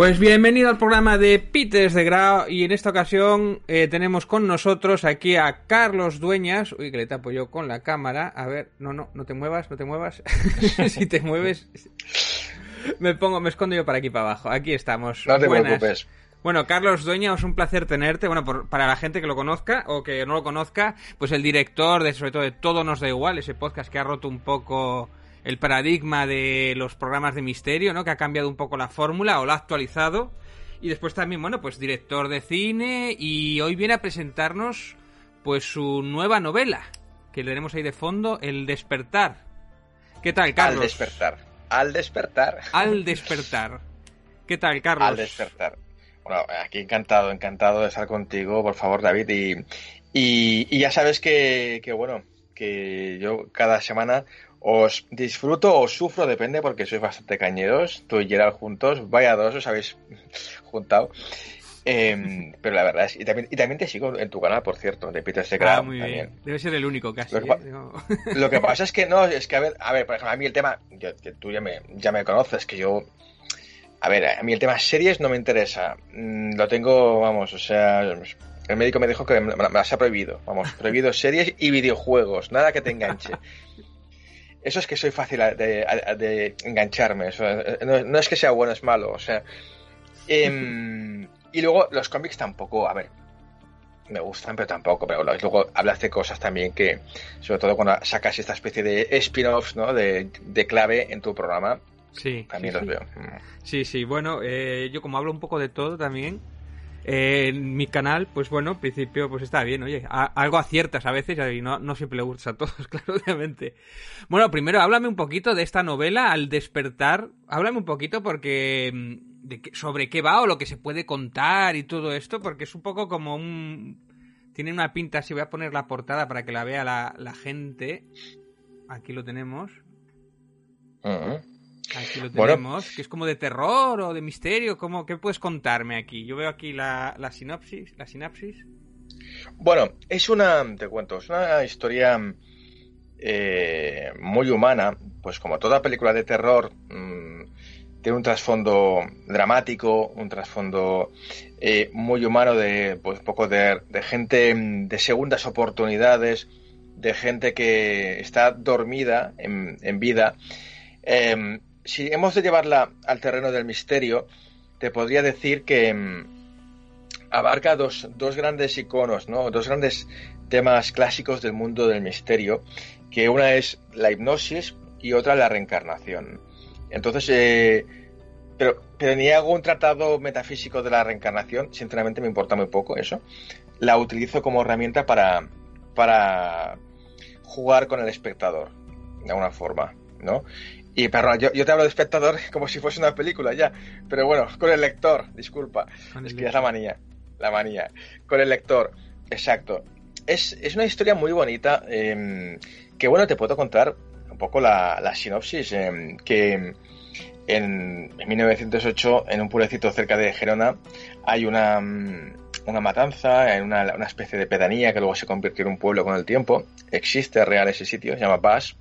Pues 0.00 0.18
bienvenido 0.18 0.70
al 0.70 0.78
programa 0.78 1.18
de 1.18 1.38
Peters 1.38 1.92
de 1.92 2.04
Grau 2.04 2.48
y 2.48 2.64
en 2.64 2.72
esta 2.72 2.88
ocasión 2.88 3.60
eh, 3.68 3.86
tenemos 3.86 4.24
con 4.24 4.46
nosotros 4.46 5.04
aquí 5.04 5.36
a 5.36 5.66
Carlos 5.66 6.20
Dueñas. 6.20 6.72
Uy, 6.72 6.90
que 6.90 6.96
le 6.96 7.06
tapo 7.06 7.30
yo 7.32 7.50
con 7.50 7.68
la 7.68 7.80
cámara. 7.80 8.28
A 8.34 8.46
ver, 8.46 8.70
no, 8.78 8.94
no, 8.94 9.10
no 9.12 9.26
te 9.26 9.34
muevas, 9.34 9.70
no 9.70 9.76
te 9.76 9.84
muevas. 9.84 10.22
si 10.88 11.04
te 11.04 11.20
mueves, 11.20 11.68
me 12.98 13.14
pongo, 13.14 13.40
me 13.40 13.50
escondo 13.50 13.76
yo 13.76 13.84
para 13.84 13.98
aquí 13.98 14.08
para 14.08 14.30
abajo. 14.30 14.48
Aquí 14.48 14.72
estamos. 14.72 15.26
No 15.26 15.38
te 15.38 15.50
preocupes. 15.50 16.08
Bueno, 16.42 16.66
Carlos 16.66 17.04
Dueña, 17.04 17.34
es 17.34 17.42
un 17.42 17.54
placer 17.54 17.84
tenerte. 17.84 18.26
Bueno, 18.26 18.42
para 18.70 18.86
la 18.86 18.96
gente 18.96 19.20
que 19.20 19.26
lo 19.26 19.36
conozca 19.36 19.84
o 19.86 20.02
que 20.02 20.24
no 20.24 20.32
lo 20.32 20.42
conozca, 20.42 20.94
pues 21.18 21.30
el 21.30 21.42
director 21.42 22.02
de, 22.02 22.14
sobre 22.14 22.30
todo, 22.30 22.42
de 22.42 22.52
Todo 22.52 22.84
nos 22.84 23.00
da 23.00 23.08
igual, 23.08 23.36
ese 23.36 23.52
podcast 23.52 23.92
que 23.92 23.98
ha 23.98 24.04
roto 24.04 24.28
un 24.28 24.38
poco 24.38 25.10
el 25.44 25.58
paradigma 25.58 26.26
de 26.26 26.74
los 26.76 26.94
programas 26.94 27.34
de 27.34 27.42
misterio, 27.42 27.94
¿no? 27.94 28.04
Que 28.04 28.10
ha 28.10 28.16
cambiado 28.16 28.48
un 28.48 28.56
poco 28.56 28.76
la 28.76 28.88
fórmula 28.88 29.40
o 29.40 29.46
la 29.46 29.54
ha 29.54 29.56
actualizado. 29.56 30.32
Y 30.80 30.88
después 30.88 31.14
también, 31.14 31.42
bueno, 31.42 31.60
pues 31.60 31.78
director 31.78 32.28
de 32.28 32.40
cine 32.40 33.14
y 33.18 33.60
hoy 33.60 33.76
viene 33.76 33.94
a 33.94 34.02
presentarnos 34.02 34.96
pues 35.42 35.64
su 35.64 36.02
nueva 36.02 36.40
novela, 36.40 36.82
que 37.32 37.42
le 37.42 37.50
veremos 37.50 37.74
ahí 37.74 37.82
de 37.82 37.92
fondo, 37.92 38.38
El 38.40 38.66
despertar. 38.66 39.44
¿Qué 40.22 40.32
tal, 40.32 40.54
Carlos? 40.54 40.82
Al 40.82 40.88
despertar. 40.88 41.38
Al 41.70 41.92
despertar. 41.92 42.60
Al 42.72 43.04
despertar. 43.04 43.80
¿Qué 44.46 44.58
tal, 44.58 44.82
Carlos? 44.82 45.08
Al 45.08 45.16
despertar. 45.16 45.78
Bueno, 46.24 46.42
aquí 46.62 46.78
encantado, 46.78 47.30
encantado 47.30 47.80
de 47.80 47.88
estar 47.88 48.06
contigo, 48.06 48.62
por 48.62 48.74
favor, 48.74 49.00
David. 49.00 49.28
Y, 50.12 50.66
y, 50.70 50.78
ya 50.78 50.90
sabes 50.90 51.20
que, 51.20 51.80
que, 51.82 51.92
bueno, 51.92 52.22
que 52.54 53.18
yo 53.20 53.50
cada 53.52 53.80
semana 53.80 54.24
os 54.60 55.06
disfruto 55.10 55.78
o 55.80 55.88
sufro, 55.88 56.26
depende, 56.26 56.60
porque 56.60 56.86
sois 56.86 57.00
bastante 57.00 57.38
cañeros. 57.38 58.04
Tú 58.06 58.20
y 58.20 58.28
Gerald 58.28 58.54
juntos, 58.54 59.08
vaya 59.08 59.36
dos, 59.36 59.54
os 59.54 59.66
habéis 59.66 59.96
juntado. 60.70 61.10
Em, 61.84 62.52
pero 62.60 62.76
la 62.76 62.84
verdad 62.84 63.06
es, 63.06 63.16
y 63.16 63.24
también, 63.24 63.48
y 63.50 63.56
también 63.56 63.78
te 63.78 63.86
sigo 63.86 64.16
en 64.18 64.28
tu 64.28 64.38
canal, 64.38 64.62
por 64.62 64.76
cierto, 64.76 65.10
de 65.10 65.22
Peter 65.22 65.46
Secret. 65.46 65.70
Ah, 65.70 65.82
Debe 66.44 66.58
ser 66.58 66.74
el 66.74 66.84
único 66.84 67.14
casi. 67.14 67.34
Lo 67.34 67.42
que, 67.42 67.50
¿eh? 67.52 68.34
lo 68.36 68.50
que, 68.50 68.60
pasa 68.60 68.84
es 68.84 68.92
que 68.92 69.06
no, 69.06 69.24
es 69.24 69.48
que 69.48 69.56
a 69.56 69.60
ver, 69.60 69.76
a 69.78 69.92
ver, 69.94 70.04
por 70.04 70.16
ejemplo, 70.16 70.32
a 70.32 70.36
mí 70.36 70.44
el 70.44 70.52
tema, 70.52 70.78
que 70.98 71.32
tú 71.32 71.50
ya 71.50 71.62
me, 71.62 71.80
ya 71.94 72.12
me 72.12 72.22
conoces, 72.22 72.66
que 72.66 72.76
yo, 72.76 73.02
a 74.00 74.08
ver, 74.10 74.26
a 74.26 74.42
mí 74.42 74.52
el 74.52 74.58
tema 74.58 74.78
series 74.78 75.20
no 75.20 75.30
me 75.30 75.36
interesa. 75.36 75.96
Mm, 76.12 76.56
lo 76.56 76.68
tengo, 76.68 77.20
vamos, 77.20 77.54
o 77.54 77.58
sea, 77.58 78.02
el 78.02 78.76
médico 78.76 79.00
me 79.00 79.08
dijo 79.08 79.24
que 79.24 79.40
me 79.40 79.54
las 79.56 79.92
ha 79.92 79.96
prohibido, 79.96 80.40
vamos, 80.44 80.70
prohibido 80.74 81.14
series 81.14 81.54
y 81.58 81.70
videojuegos, 81.70 82.52
nada 82.52 82.72
que 82.72 82.82
te 82.82 82.90
enganche. 82.90 83.32
Eso 84.62 84.78
es 84.78 84.86
que 84.86 84.96
soy 84.96 85.10
fácil 85.10 85.40
de, 85.56 86.54
engancharme. 86.64 87.28
Eso, 87.28 87.44
eh, 87.46 87.78
no, 88.06 88.18
es 88.18 88.28
que 88.28 88.36
sea 88.36 88.50
bueno, 88.50 88.72
es 88.72 88.82
malo. 88.82 89.12
O 89.12 89.18
sea. 89.18 89.42
Em, 90.28 91.26
y 91.52 91.62
luego 91.62 91.88
los 91.90 92.08
cómics 92.08 92.36
tampoco, 92.36 92.88
a 92.88 92.94
ver, 92.94 93.08
me 94.10 94.20
gustan, 94.20 94.56
pero 94.56 94.66
tampoco. 94.66 95.06
Pero 95.06 95.24
luego 95.24 95.70
hablas 95.74 96.00
de 96.00 96.10
cosas 96.10 96.38
también 96.38 96.72
que, 96.72 97.00
sobre 97.40 97.58
todo 97.58 97.76
cuando 97.76 98.04
sacas 98.04 98.38
esta 98.38 98.52
especie 98.52 98.82
de 98.82 99.08
spin-offs, 99.10 99.76
¿no? 99.76 99.94
De, 99.94 100.30
clave 100.68 101.12
en 101.12 101.20
tu 101.20 101.34
programa. 101.34 101.80
Sí. 102.12 102.46
También 102.50 102.74
los 102.74 102.86
veo. 102.86 103.00
Sí, 103.62 103.84
sí. 103.84 104.04
Bueno, 104.04 104.40
eh, 104.42 104.90
yo 104.92 105.00
como 105.00 105.16
hablo 105.16 105.30
un 105.30 105.40
poco 105.40 105.58
de 105.58 105.68
todo 105.68 105.96
también 105.96 106.40
en 107.04 107.76
mi 107.76 107.86
canal, 107.86 108.26
pues 108.26 108.50
bueno, 108.50 108.72
en 108.72 108.78
principio 108.78 109.28
pues 109.28 109.42
está 109.42 109.64
bien, 109.64 109.82
oye, 109.82 110.04
algo 110.08 110.58
aciertas 110.58 111.06
a 111.06 111.12
veces 111.12 111.38
y 111.52 111.62
no, 111.62 111.78
no 111.78 111.94
siempre 111.94 112.16
le 112.16 112.22
gusta 112.22 112.50
a 112.50 112.56
todos, 112.56 112.74
claro, 112.88 113.14
obviamente. 113.14 113.74
Bueno, 114.28 114.50
primero 114.50 114.80
háblame 114.80 115.08
un 115.08 115.16
poquito 115.16 115.54
de 115.54 115.62
esta 115.62 115.82
novela, 115.82 116.30
Al 116.32 116.48
despertar, 116.48 117.30
háblame 117.48 117.78
un 117.78 117.84
poquito 117.84 118.22
porque 118.22 118.90
mm, 118.92 119.48
de 119.48 119.62
sobre 119.72 120.08
qué 120.08 120.22
va 120.22 120.42
o 120.42 120.46
lo 120.46 120.58
que 120.58 120.66
se 120.66 120.76
puede 120.76 121.06
contar 121.06 121.76
y 121.76 121.84
todo 121.84 122.12
esto, 122.12 122.40
porque 122.40 122.64
es 122.64 122.74
un 122.74 122.82
poco 122.82 123.08
como 123.08 123.34
un... 123.34 124.08
Tiene 124.52 124.72
una 124.72 124.92
pinta, 124.92 125.22
si 125.22 125.32
voy 125.32 125.42
a 125.42 125.48
poner 125.48 125.72
la 125.72 125.86
portada 125.86 126.28
para 126.28 126.44
que 126.44 126.52
la 126.52 126.64
vea 126.64 126.84
la, 126.84 127.14
la 127.16 127.32
gente. 127.32 128.04
Aquí 128.88 129.12
lo 129.12 129.24
tenemos. 129.24 129.70
Aquí 131.96 132.20
lo 132.20 132.30
tenemos, 132.30 132.94
que 132.94 133.02
es 133.02 133.08
como 133.08 133.26
de 133.26 133.36
terror 133.36 134.00
o 134.00 134.14
de 134.14 134.20
misterio. 134.20 134.78
¿cómo, 134.78 135.06
¿Qué 135.06 135.16
puedes 135.16 135.38
contarme 135.38 135.96
aquí? 135.96 136.24
Yo 136.24 136.36
veo 136.36 136.48
aquí 136.48 136.72
la, 136.72 137.16
sinopsis. 137.32 137.96
La 137.98 138.06
sinapsis. 138.06 138.64
Bueno, 139.56 139.92
es 140.08 140.28
una, 140.28 140.64
te 140.76 140.88
cuento, 140.88 141.18
es 141.18 141.28
una 141.28 141.64
historia 141.64 142.18
eh, 143.18 144.12
muy 144.20 144.50
humana, 144.50 144.96
pues 145.22 145.38
como 145.40 145.58
toda 145.58 145.82
película 145.82 146.12
de 146.12 146.24
terror, 146.24 146.72
mm, 146.88 148.00
tiene 148.02 148.16
un 148.16 148.22
trasfondo 148.22 149.00
dramático, 149.26 150.08
un 150.08 150.28
trasfondo 150.28 151.12
eh, 151.60 151.90
muy 151.92 152.24
humano 152.24 152.54
de, 152.54 152.98
pues, 153.02 153.20
poco 153.20 153.46
de, 153.46 153.80
gente 154.02 154.54
de 154.54 154.98
segundas 154.98 155.44
oportunidades, 155.46 156.48
de 156.96 157.14
gente 157.14 157.52
que 157.52 158.20
está 158.20 158.52
dormida 158.52 159.34
en, 159.38 160.00
vida. 160.00 160.34
Em, 161.02 161.60
si 161.84 162.08
hemos 162.08 162.34
de 162.34 162.42
llevarla 162.42 162.90
al 163.06 163.20
terreno 163.20 163.52
del 163.52 163.64
misterio, 163.64 164.26
te 164.78 164.90
podría 164.90 165.22
decir 165.22 165.64
que 165.64 165.92
mm, 165.92 166.40
abarca 167.30 167.76
dos, 167.76 168.08
grandes 168.36 168.76
iconos, 168.78 169.28
¿no? 169.28 169.50
dos 169.50 169.68
grandes 169.68 170.08
temas 170.48 170.92
clásicos 170.92 171.40
del 171.42 171.52
mundo 171.52 171.86
del 171.86 172.02
misterio, 172.02 172.62
que 173.10 173.28
una 173.28 173.54
es 173.54 173.78
la 173.94 174.10
hipnosis 174.10 174.74
y 174.98 175.12
otra 175.12 175.34
la 175.34 175.48
reencarnación. 175.48 176.40
Entonces, 176.90 177.28
eh, 177.30 177.86
pero, 178.58 178.82
pero 178.98 179.16
ni 179.16 179.30
hago 179.30 179.52
un 179.52 179.62
tratado 179.62 180.18
metafísico 180.18 180.82
de 180.82 180.90
la 180.90 181.04
reencarnación, 181.04 181.72
sinceramente 181.72 182.20
me 182.20 182.26
importa 182.26 182.56
muy 182.56 182.66
poco 182.66 182.96
eso. 182.96 183.20
La 183.78 183.96
utilizo 183.96 184.42
como 184.42 184.60
herramienta 184.60 185.06
para, 185.06 185.48
para 185.94 186.76
jugar 187.44 187.86
con 187.86 188.00
el 188.00 188.08
espectador, 188.08 188.70
de 189.24 189.30
alguna 189.30 189.50
forma, 189.50 189.94
¿no? 190.18 190.44
Y 190.94 191.08
perdón, 191.08 191.38
yo, 191.38 191.64
te 191.64 191.72
hablo 191.72 191.84
de 191.84 191.88
espectador 191.88 192.38
como 192.52 192.68
si 192.68 192.80
fuese 192.80 193.00
una 193.00 193.14
película 193.14 193.52
ya. 193.52 193.72
Pero 194.08 194.26
bueno, 194.26 194.46
con 194.58 194.70
el 194.70 194.80
lector, 194.80 195.32
disculpa. 195.34 195.86
es 196.24 196.34
que 196.34 196.42
ya 196.42 196.48
es 196.48 196.54
la 196.54 196.60
manía. 196.60 196.96
La 197.38 197.50
manía. 197.50 197.90
Con 198.26 198.40
el 198.40 198.48
lector, 198.48 198.92
exacto. 199.30 199.84
Es, 200.26 200.56
una 200.74 200.84
historia 200.84 201.14
muy 201.14 201.32
bonita. 201.32 201.82
Em, 201.88 202.58
que 202.98 203.08
bueno, 203.08 203.26
te 203.26 203.36
puedo 203.36 203.56
contar 203.56 203.94
un 204.30 204.38
poco 204.38 204.60
la, 204.60 205.12
sinopsis. 205.14 205.72
Em, 205.72 206.16
que 206.18 206.74
en, 207.46 208.16
1908, 208.26 209.24
en 209.28 209.40
un 209.40 209.48
pueblecito 209.48 209.90
cerca 209.92 210.16
de 210.16 210.32
Gerona, 210.32 210.76
hay 211.24 211.46
una, 211.46 211.80
mm, 211.80 212.34
una 212.66 212.80
matanza, 212.80 213.56
en 213.56 213.64
una, 213.64 213.94
una, 213.94 214.06
especie 214.06 214.38
de 214.38 214.46
pedanía 214.46 214.92
que 214.92 215.00
luego 215.00 215.14
se 215.14 215.26
convirtió 215.26 215.64
en 215.64 215.72
un 215.72 215.78
pueblo 215.78 216.04
con 216.04 216.14
el 216.14 216.24
tiempo. 216.24 216.64
Existe 216.90 217.44
real 217.44 217.68
ese 217.68 217.84
sitio, 217.84 218.14
se 218.14 218.20
llama 218.20 218.36
Bas 218.36 218.76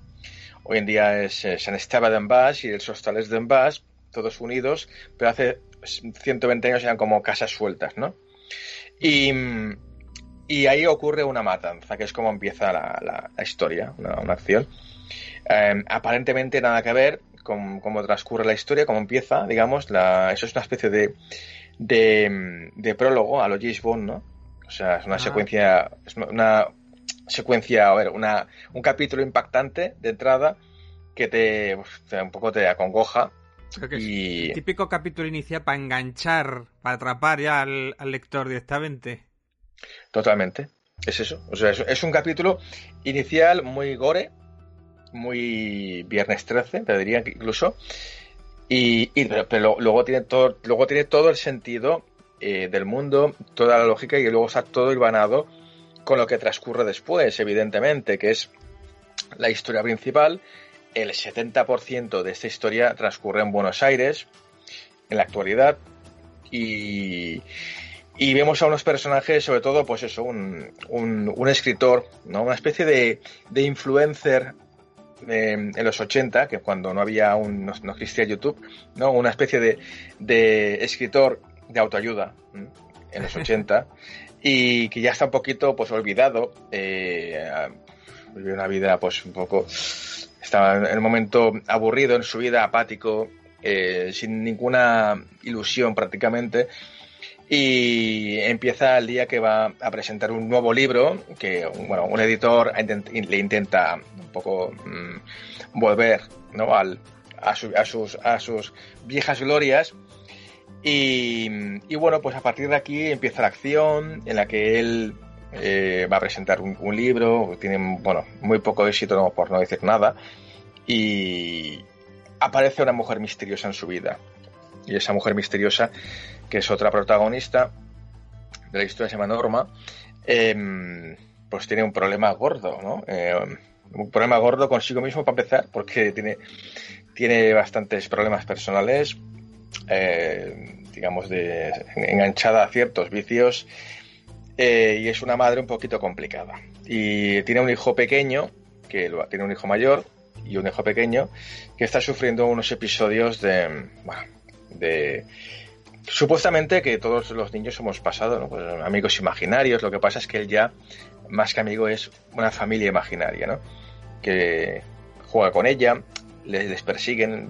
Hoy 0.71 0.77
en 0.77 0.85
día 0.85 1.23
es 1.23 1.45
eh, 1.45 1.57
San 1.57 1.73
Esteban 1.73 2.11
de 2.11 2.17
Envás 2.17 2.63
y 2.63 2.67
el 2.67 2.79
Sostales 2.79 3.27
de 3.27 3.37
Envás, 3.37 3.83
todos 4.11 4.39
unidos, 4.39 4.87
pero 5.17 5.31
hace 5.31 5.57
120 5.81 6.67
años 6.67 6.83
eran 6.83 6.95
como 6.95 7.23
casas 7.23 7.49
sueltas, 7.49 7.97
¿no? 7.97 8.13
Y, 8.99 9.31
ahí 10.67 10.85
ocurre 10.85 11.23
una 11.23 11.41
matanza, 11.41 11.97
que 11.97 12.03
es 12.03 12.13
como 12.13 12.29
empieza 12.29 12.71
la, 12.71 13.31
historia, 13.41 13.95
una, 13.97 14.31
acción. 14.31 14.67
Em, 15.45 15.83
aparentemente 15.89 16.61
nada 16.61 16.83
que 16.83 16.93
ver 16.93 17.21
con 17.41 17.79
cómo 17.79 18.03
transcurre 18.03 18.45
la 18.45 18.53
historia, 18.53 18.85
cómo 18.85 18.99
empieza, 18.99 19.47
digamos, 19.47 19.89
la, 19.89 20.31
eso 20.33 20.45
es 20.45 20.51
una 20.51 20.61
especie 20.61 20.91
de, 20.91 21.15
de, 21.79 22.95
prólogo 22.95 23.41
a 23.41 23.47
lo 23.47 23.55
James 23.55 23.81
Bond, 23.81 24.03
¿no? 24.03 24.23
O 24.67 24.69
sea, 24.69 24.97
es 24.97 25.07
una 25.07 25.15
ah. 25.15 25.19
secuencia, 25.19 25.89
es 26.05 26.15
una, 26.15 26.67
secuencia, 27.29 27.89
a 27.89 27.95
ver, 27.95 28.09
una, 28.09 28.47
un 28.73 28.81
capítulo 28.81 29.21
impactante 29.21 29.95
de 29.99 30.09
entrada 30.09 30.57
que 31.15 31.27
te, 31.27 31.75
un 32.21 32.31
poco 32.31 32.51
te 32.51 32.67
acongoja. 32.67 33.31
y... 33.91 34.53
típico 34.53 34.87
capítulo 34.87 35.27
inicial 35.27 35.63
para 35.63 35.77
enganchar, 35.77 36.65
para 36.81 36.95
atrapar 36.95 37.41
ya 37.41 37.61
al, 37.61 37.95
lector 38.05 38.47
directamente. 38.47 39.25
Totalmente, 40.11 40.69
es 41.05 41.19
eso. 41.19 41.45
O 41.51 41.55
sea, 41.55 41.71
es, 41.71 42.03
un 42.03 42.11
capítulo 42.11 42.59
inicial 43.03 43.63
muy 43.63 43.95
gore, 43.95 44.31
muy 45.11 46.03
viernes 46.03 46.45
13, 46.45 46.81
te 46.81 46.97
diría 46.97 47.23
que 47.23 47.31
incluso. 47.31 47.75
Y, 48.69 49.07
pero, 49.49 49.77
luego 49.79 50.05
tiene 50.05 50.21
todo, 50.21 50.57
luego 50.63 50.87
tiene 50.87 51.03
todo 51.03 51.29
el 51.29 51.35
sentido 51.35 52.05
eh, 52.39 52.69
del 52.69 52.85
mundo, 52.85 53.35
toda 53.55 53.79
la 53.79 53.85
lógica 53.85 54.17
y 54.17 54.23
luego 54.29 54.47
está 54.47 54.63
todo 54.63 54.91
hilvanado 54.93 55.47
con 56.03 56.17
lo 56.17 56.27
que 56.27 56.37
transcurre 56.37 56.83
después, 56.83 57.39
evidentemente, 57.39 58.17
que 58.17 58.31
es 58.31 58.49
la 59.37 59.49
historia 59.49 59.83
principal. 59.83 60.41
El 60.93 61.11
70% 61.11 62.23
de 62.23 62.31
esta 62.31 62.47
historia 62.47 62.95
transcurre 62.95 63.41
en 63.41 63.51
Buenos 63.51 63.83
Aires, 63.83 64.27
en 65.09 65.17
la 65.17 65.23
actualidad, 65.23 65.77
y, 66.51 67.41
vemos 68.17 68.61
a 68.61 68.67
unos 68.67 68.83
personajes, 68.83 69.43
sobre 69.43 69.61
todo, 69.61 69.85
pues 69.85 70.03
eso, 70.03 70.23
un, 70.23 70.73
un, 70.89 71.47
escritor, 71.47 72.07
¿no? 72.25 72.41
Una 72.41 72.55
especie 72.55 72.85
de, 72.85 73.21
de 73.49 73.61
influencer 73.61 74.53
en 75.27 75.83
los 75.83 75.99
80, 75.99 76.47
que 76.47 76.59
cuando 76.59 76.93
no 76.93 77.01
había 77.01 77.35
un, 77.35 77.65
no, 77.65 77.91
existía 77.91 78.25
YouTube, 78.25 78.59
¿no? 78.95 79.11
Una 79.11 79.29
especie 79.29 79.59
de, 79.59 79.79
de 80.17 80.83
escritor 80.83 81.41
de 81.67 81.79
autoayuda 81.79 82.33
en 83.11 83.23
los 83.23 83.35
80 83.35 83.87
y 84.41 84.89
que 84.89 85.01
ya 85.01 85.11
está 85.11 85.25
un 85.25 85.31
poquito 85.31 85.75
pues 85.75 85.91
olvidado, 85.91 86.53
eh, 86.71 87.67
vive 88.33 88.53
una 88.53 88.67
vida 88.67 88.99
pues 88.99 89.25
un 89.25 89.33
poco, 89.33 89.65
estaba 90.41 90.77
en 90.89 90.97
un 90.97 91.03
momento 91.03 91.53
aburrido 91.67 92.15
en 92.15 92.23
su 92.23 92.37
vida, 92.37 92.63
apático, 92.63 93.29
eh, 93.61 94.11
sin 94.13 94.43
ninguna 94.43 95.21
ilusión 95.43 95.93
prácticamente 95.93 96.67
y 97.49 98.37
empieza 98.39 98.97
el 98.97 99.07
día 99.07 99.25
que 99.25 99.39
va 99.39 99.73
a 99.81 99.91
presentar 99.91 100.31
un 100.31 100.47
nuevo 100.47 100.71
libro 100.71 101.25
que 101.39 101.65
bueno 101.65 102.05
un 102.05 102.19
editor 102.19 102.71
le 102.75 103.37
intenta 103.37 103.95
un 103.95 104.31
poco 104.31 104.71
mm, 104.85 105.79
volver 105.79 106.21
¿no? 106.53 106.75
Al, 106.75 106.99
a, 107.41 107.55
sus, 107.55 108.15
a 108.23 108.39
sus 108.39 108.73
viejas 109.05 109.41
glorias 109.41 109.93
y, 110.83 111.49
y, 111.91 111.95
bueno 111.95 112.21
pues 112.21 112.35
a 112.35 112.41
partir 112.41 112.69
de 112.69 112.75
aquí 112.75 113.11
empieza 113.11 113.41
la 113.41 113.49
acción 113.49 114.21
en 114.25 114.35
la 114.35 114.47
que 114.47 114.79
él 114.79 115.13
eh, 115.51 116.07
va 116.11 116.17
a 116.17 116.19
presentar 116.21 116.61
un, 116.61 116.95
libro 116.95 117.57
tiene 117.59 117.77
bueno 118.01 118.25
muy 118.41 118.59
poco 118.59 118.87
éxito 118.87 119.31
por 119.35 119.51
no 119.51 119.59
decir 119.59 119.83
nada 119.83 120.15
y 120.87 121.83
aparece 122.39 122.83
una 122.83 122.93
mujer 122.93 123.19
misteriosa 123.19 123.67
en 123.67 123.73
su 123.73 123.87
vida 123.87 124.17
y 124.85 124.95
esa 124.95 125.13
mujer 125.13 125.35
misteriosa 125.35 125.91
que 126.49 126.59
es 126.59 126.71
otra 126.71 126.89
protagonista 126.91 127.71
de 128.71 128.79
la 128.79 128.85
historia, 128.85 129.09
se 129.09 129.15
llama 129.15 129.27
Norma, 129.27 129.67
em, 130.25 131.15
pues 131.49 131.67
tiene 131.67 131.83
un 131.83 131.91
problema 131.91 132.31
gordo, 132.31 132.79
¿no? 132.81 133.03
Em, 133.07 133.57
un 133.93 134.11
problema 134.11 134.37
gordo 134.37 134.69
consigo 134.69 135.01
mismo 135.01 135.25
para 135.25 135.41
empezar, 135.41 135.65
porque 135.71 136.11
tiene, 136.11 136.37
tiene 137.15 137.53
bastantes 137.53 138.07
problemas 138.07 138.45
personales, 138.45 139.17
eh, 139.87 140.83
digamos, 140.93 141.29
de 141.29 141.71
enganchada 141.95 142.63
a 142.63 142.69
ciertos 142.69 143.09
vicios, 143.09 143.67
eh, 144.57 144.99
y 145.01 145.07
es 145.07 145.21
una 145.21 145.37
madre 145.37 145.61
un 145.61 145.67
poquito 145.67 145.99
complicada. 145.99 146.61
Y 146.85 147.43
tiene 147.43 147.61
un 147.61 147.69
hijo 147.69 147.95
pequeño, 147.95 148.49
que 148.87 149.11
tiene 149.29 149.45
un 149.45 149.51
hijo 149.51 149.67
mayor 149.67 150.05
y 150.45 150.57
un 150.57 150.67
hijo 150.67 150.83
pequeño, 150.83 151.29
que 151.77 151.85
está 151.85 152.01
sufriendo 152.01 152.47
unos 152.47 152.71
episodios 152.71 153.39
de, 153.41 153.87
bueno, 154.03 154.23
Supuestamente 156.09 156.81
que 156.81 156.97
todos 156.97 157.29
los 157.31 157.53
niños 157.53 157.79
hemos 157.79 157.99
pasado. 157.99 158.47
Pues 158.49 158.63
amigos 158.81 159.19
imaginarios, 159.19 159.81
lo 159.83 159.91
que 159.91 159.99
pasa 159.99 160.19
es 160.19 160.27
que 160.27 160.37
él 160.37 160.47
ya, 160.47 160.71
más 161.29 161.53
que 161.53 161.59
amigo, 161.59 161.87
es 161.87 162.09
una 162.33 162.51
familia 162.51 162.87
imaginaria, 162.87 163.45
¿no? 163.45 163.59
Que 164.21 164.81
juega 165.27 165.51
con 165.51 165.67
ella, 165.67 166.01
les, 166.45 166.81
persiguen, 166.81 167.47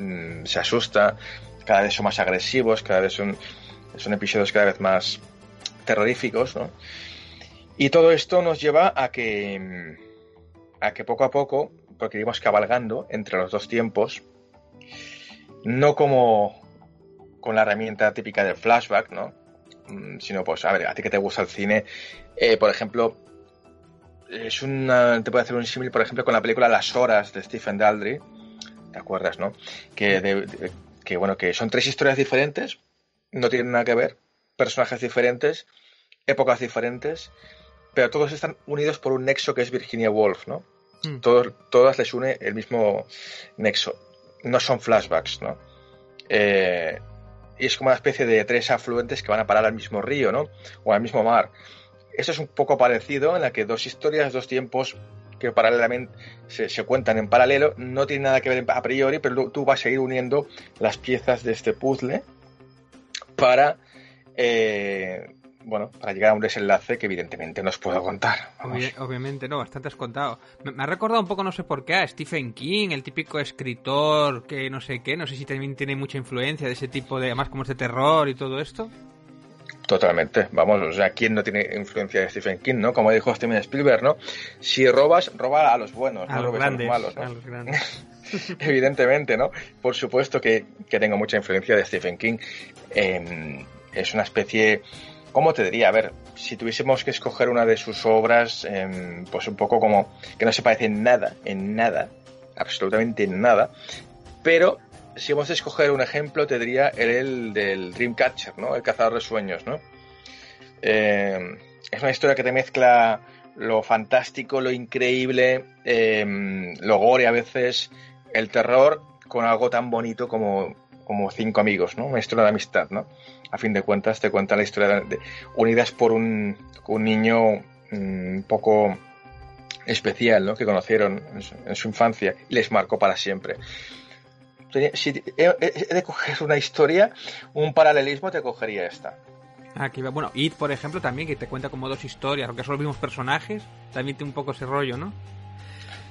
mm, 0.00 0.46
se 0.46 0.58
asusta, 0.58 1.16
cada 1.64 1.82
vez 1.82 1.94
son 1.94 2.04
más 2.04 2.18
agresivos, 2.18 2.82
cada 2.82 3.00
vez 3.00 3.12
son, 3.12 3.36
son 3.96 4.12
episodios 4.12 4.52
cada 4.52 4.66
vez 4.66 4.80
más 4.80 5.20
terroríficos, 5.84 6.56
¿no? 6.56 6.70
Y 7.76 7.90
todo 7.90 8.12
esto 8.12 8.42
nos 8.42 8.60
lleva 8.60 8.92
a 8.94 9.10
que, 9.10 9.96
a 10.80 10.92
que 10.92 11.04
poco 11.04 11.24
a 11.24 11.30
poco, 11.30 11.72
porque 11.98 12.18
íbamos 12.18 12.40
cabalgando 12.40 13.06
entre 13.10 13.38
los 13.38 13.50
dos 13.50 13.68
tiempos, 13.68 14.22
no 15.64 15.94
como 15.94 16.60
con 17.40 17.54
la 17.54 17.62
herramienta 17.62 18.12
típica 18.12 18.44
del 18.44 18.56
flashback, 18.56 19.10
¿no? 19.10 19.32
Mm, 19.88 20.18
sino, 20.18 20.44
pues, 20.44 20.64
a 20.64 20.72
ver, 20.72 20.86
a 20.86 20.94
ti 20.94 21.02
que 21.02 21.10
te 21.10 21.18
gusta 21.18 21.42
el 21.42 21.48
cine, 21.48 21.84
eh, 22.36 22.56
por 22.56 22.70
ejemplo, 22.70 23.16
es 24.30 24.62
una, 24.62 25.22
te 25.22 25.30
puede 25.30 25.42
hacer 25.42 25.56
un 25.56 25.66
símil, 25.66 25.90
por 25.90 26.02
ejemplo, 26.02 26.24
con 26.24 26.34
la 26.34 26.42
película 26.42 26.68
Las 26.68 26.94
Horas 26.94 27.32
de 27.32 27.42
Stephen 27.42 27.78
Daldry, 27.78 28.20
¿te 28.92 28.98
acuerdas, 28.98 29.38
no? 29.38 29.52
Que, 29.94 30.46
que, 31.04 31.16
bueno, 31.16 31.36
que 31.36 31.54
son 31.54 31.70
tres 31.70 31.86
historias 31.86 32.16
diferentes, 32.16 32.78
no 33.32 33.48
tienen 33.48 33.72
nada 33.72 33.84
que 33.84 33.94
ver, 33.94 34.16
personajes 34.56 35.00
diferentes, 35.00 35.66
épocas 36.26 36.60
diferentes, 36.60 37.30
pero 37.94 38.10
todos 38.10 38.32
están 38.32 38.56
unidos 38.66 38.98
por 38.98 39.12
un 39.12 39.24
nexo 39.24 39.54
que 39.54 39.62
es 39.62 39.70
Virginia 39.70 40.10
Woolf, 40.10 40.46
¿no? 40.46 40.64
Hmm. 41.02 41.20
todas 41.70 41.96
les 41.98 42.12
une 42.12 42.36
el 42.40 42.54
mismo 42.54 43.06
nexo. 43.56 43.96
No 44.42 44.60
son 44.60 44.80
flashbacks, 44.80 45.40
¿no? 45.40 45.56
Eh, 46.28 46.98
y 47.58 47.66
es 47.66 47.76
como 47.76 47.88
una 47.88 47.96
especie 47.96 48.26
de 48.26 48.44
tres 48.44 48.70
afluentes 48.70 49.22
que 49.22 49.30
van 49.30 49.40
a 49.40 49.46
parar 49.46 49.66
al 49.66 49.72
mismo 49.72 50.00
río, 50.00 50.32
¿no? 50.32 50.48
O 50.84 50.92
al 50.92 51.00
mismo 51.00 51.22
mar. 51.22 51.50
Eso 52.12 52.32
es 52.32 52.38
un 52.38 52.48
poco 52.48 52.76
parecido 52.76 53.36
en 53.36 53.42
la 53.42 53.52
que 53.52 53.64
dos 53.64 53.86
historias, 53.86 54.32
dos 54.32 54.46
tiempos 54.46 54.96
que 55.40 55.50
paralelamente 55.50 56.12
se, 56.46 56.84
cuentan 56.84 57.18
en 57.18 57.28
paralelo, 57.28 57.74
no 57.76 58.06
tienen 58.06 58.24
nada 58.24 58.40
que 58.40 58.50
ver 58.50 58.64
a 58.68 58.82
priori, 58.82 59.18
pero 59.18 59.50
tú 59.50 59.64
vas 59.64 59.84
a 59.84 59.88
ir 59.88 59.98
uniendo 59.98 60.46
las 60.78 60.98
piezas 60.98 61.42
de 61.42 61.52
este 61.52 61.72
puzzle 61.72 62.22
para 63.34 63.78
eh, 64.36 65.34
bueno, 65.64 65.90
para 65.90 66.12
llegar 66.12 66.30
a 66.30 66.34
un 66.34 66.40
desenlace 66.40 66.98
que 66.98 67.06
evidentemente 67.06 67.62
no 67.62 67.68
os 67.70 67.78
puedo 67.78 68.02
contar. 68.02 68.52
obviamente, 68.98 69.48
no, 69.48 69.58
bastante 69.58 69.88
has 69.88 69.96
contado. 69.96 70.38
Me, 70.64 70.82
ha 70.82 70.86
recordado 70.86 71.20
un 71.20 71.28
poco, 71.28 71.44
no 71.44 71.52
sé 71.52 71.64
por 71.64 71.84
qué, 71.84 71.94
a 71.94 72.08
Stephen 72.08 72.52
King, 72.52 72.90
el 72.90 73.02
típico 73.02 73.38
escritor 73.38 74.46
que 74.46 74.70
no 74.70 74.80
sé 74.80 75.02
qué, 75.02 75.16
no 75.16 75.26
sé 75.26 75.36
si 75.36 75.44
también 75.44 75.76
tiene 75.76 75.96
mucha 75.96 76.18
influencia 76.18 76.66
de 76.66 76.72
ese 76.72 76.88
tipo 76.88 77.20
de, 77.20 77.26
además 77.26 77.50
como 77.50 77.62
es 77.62 77.68
de 77.68 77.74
terror 77.74 78.28
y 78.28 78.34
todo 78.34 78.60
esto. 78.60 78.90
Totalmente, 79.90 80.46
vamos, 80.52 80.80
o 80.82 80.92
sea, 80.92 81.10
¿quién 81.10 81.34
no 81.34 81.42
tiene 81.42 81.68
influencia 81.74 82.20
de 82.20 82.30
Stephen 82.30 82.58
King, 82.58 82.76
no? 82.76 82.92
Como 82.92 83.10
dijo 83.10 83.34
Steven 83.34 83.56
Spielberg, 83.56 84.04
¿no? 84.04 84.18
Si 84.60 84.86
robas, 84.86 85.32
roba 85.36 85.74
a 85.74 85.78
los 85.78 85.92
buenos, 85.92 86.30
a 86.30 86.36
no 86.36 86.42
los 86.42 86.54
grandes, 86.54 86.88
a 86.88 86.96
los 87.00 87.16
malos, 87.16 87.16
A 87.16 87.34
los 87.34 87.44
grandes. 87.44 88.06
Evidentemente, 88.60 89.36
¿no? 89.36 89.50
Por 89.82 89.96
supuesto 89.96 90.40
que, 90.40 90.64
que, 90.88 91.00
tengo 91.00 91.16
mucha 91.16 91.38
influencia 91.38 91.74
de 91.74 91.84
Stephen 91.84 92.18
King. 92.18 92.38
Eh, 92.94 93.66
es 93.92 94.14
una 94.14 94.22
especie 94.22 94.82
¿Cómo 95.32 95.52
te 95.54 95.64
diría? 95.64 95.88
A 95.88 95.90
ver, 95.90 96.12
si 96.36 96.56
tuviésemos 96.56 97.02
que 97.02 97.10
escoger 97.10 97.48
una 97.48 97.66
de 97.66 97.76
sus 97.76 98.06
obras, 98.06 98.64
em, 98.64 99.24
pues 99.24 99.48
un 99.48 99.56
poco 99.56 99.80
como 99.80 100.16
que 100.38 100.44
no 100.44 100.52
se 100.52 100.62
parece 100.62 100.84
en 100.84 101.02
nada, 101.02 101.34
en 101.44 101.74
nada, 101.74 102.10
absolutamente 102.56 103.24
en 103.24 103.40
nada, 103.40 103.70
pero 104.44 104.78
si 105.16 105.32
vamos 105.32 105.50
a 105.50 105.52
escoger 105.52 105.90
un 105.90 106.00
ejemplo, 106.00 106.46
te 106.46 106.58
diría 106.58 106.88
el, 106.88 107.52
del 107.52 107.92
Dreamcatcher, 107.92 108.58
¿no? 108.58 108.74
El 108.76 108.82
cazador 108.82 109.14
de 109.14 109.20
sueños, 109.20 109.66
¿no? 109.66 109.80
Em, 110.82 111.58
es 111.90 112.00
una 112.02 112.10
historia 112.10 112.34
que 112.34 112.44
te 112.44 112.52
mezcla 112.52 113.20
lo 113.56 113.82
fantástico, 113.82 114.60
lo 114.60 114.70
increíble, 114.70 115.64
em, 115.84 116.74
lo 116.80 116.98
gore 116.98 117.26
a 117.26 117.30
veces, 117.30 117.90
el 118.32 118.48
terror, 118.48 119.02
con 119.28 119.44
algo 119.44 119.70
tan 119.70 119.90
bonito 119.90 120.28
como, 120.28 120.74
como 121.04 121.30
cinco 121.30 121.60
amigos, 121.60 121.96
¿no? 121.96 122.06
Una 122.06 122.18
historia 122.18 122.44
de 122.44 122.50
amistad, 122.50 122.88
¿no? 122.90 123.06
a 123.50 123.58
fin 123.58 123.72
de 123.72 123.82
cuentas 123.82 124.20
te 124.20 124.30
cuenta 124.30 124.56
la 124.56 124.62
historia 124.62 125.00
de, 125.00 125.18
unidas 125.56 125.90
por 125.90 126.12
un, 126.12 126.56
un 126.86 127.04
niño 127.04 127.62
mm, 127.90 128.36
un 128.36 128.44
poco 128.46 128.96
especial 129.86 130.44
¿no? 130.44 130.54
que 130.54 130.64
conocieron 130.64 131.22
en 131.66 131.74
su, 131.74 131.88
infancia 131.88 132.34
y 132.48 132.54
les 132.54 132.70
marcó 132.70 132.98
para 132.98 133.16
siempre. 133.16 133.56
Si 134.94 135.22
he, 135.36 135.94
de 135.94 136.02
coger 136.02 136.42
una 136.42 136.56
historia, 136.56 137.10
un 137.54 137.74
paralelismo, 137.74 138.30
te 138.30 138.42
cogería 138.42 138.86
esta. 138.86 139.16
Aquí 139.74 140.02
va. 140.02 140.10
Bueno, 140.10 140.30
It, 140.34 140.54
por 140.54 140.72
ejemplo, 140.72 141.00
también, 141.00 141.28
que 141.28 141.36
te 141.36 141.46
cuenta 141.46 141.68
como 141.68 141.88
dos 141.88 142.04
historias, 142.04 142.48
aunque 142.48 142.64
son 142.64 142.72
los 142.72 142.80
mismos 142.80 142.96
personajes, 142.96 143.62
también 143.92 144.16
tiene 144.16 144.30
un 144.30 144.34
poco 144.34 144.52
ese 144.52 144.66
rollo, 144.66 144.96
¿no? 144.96 145.12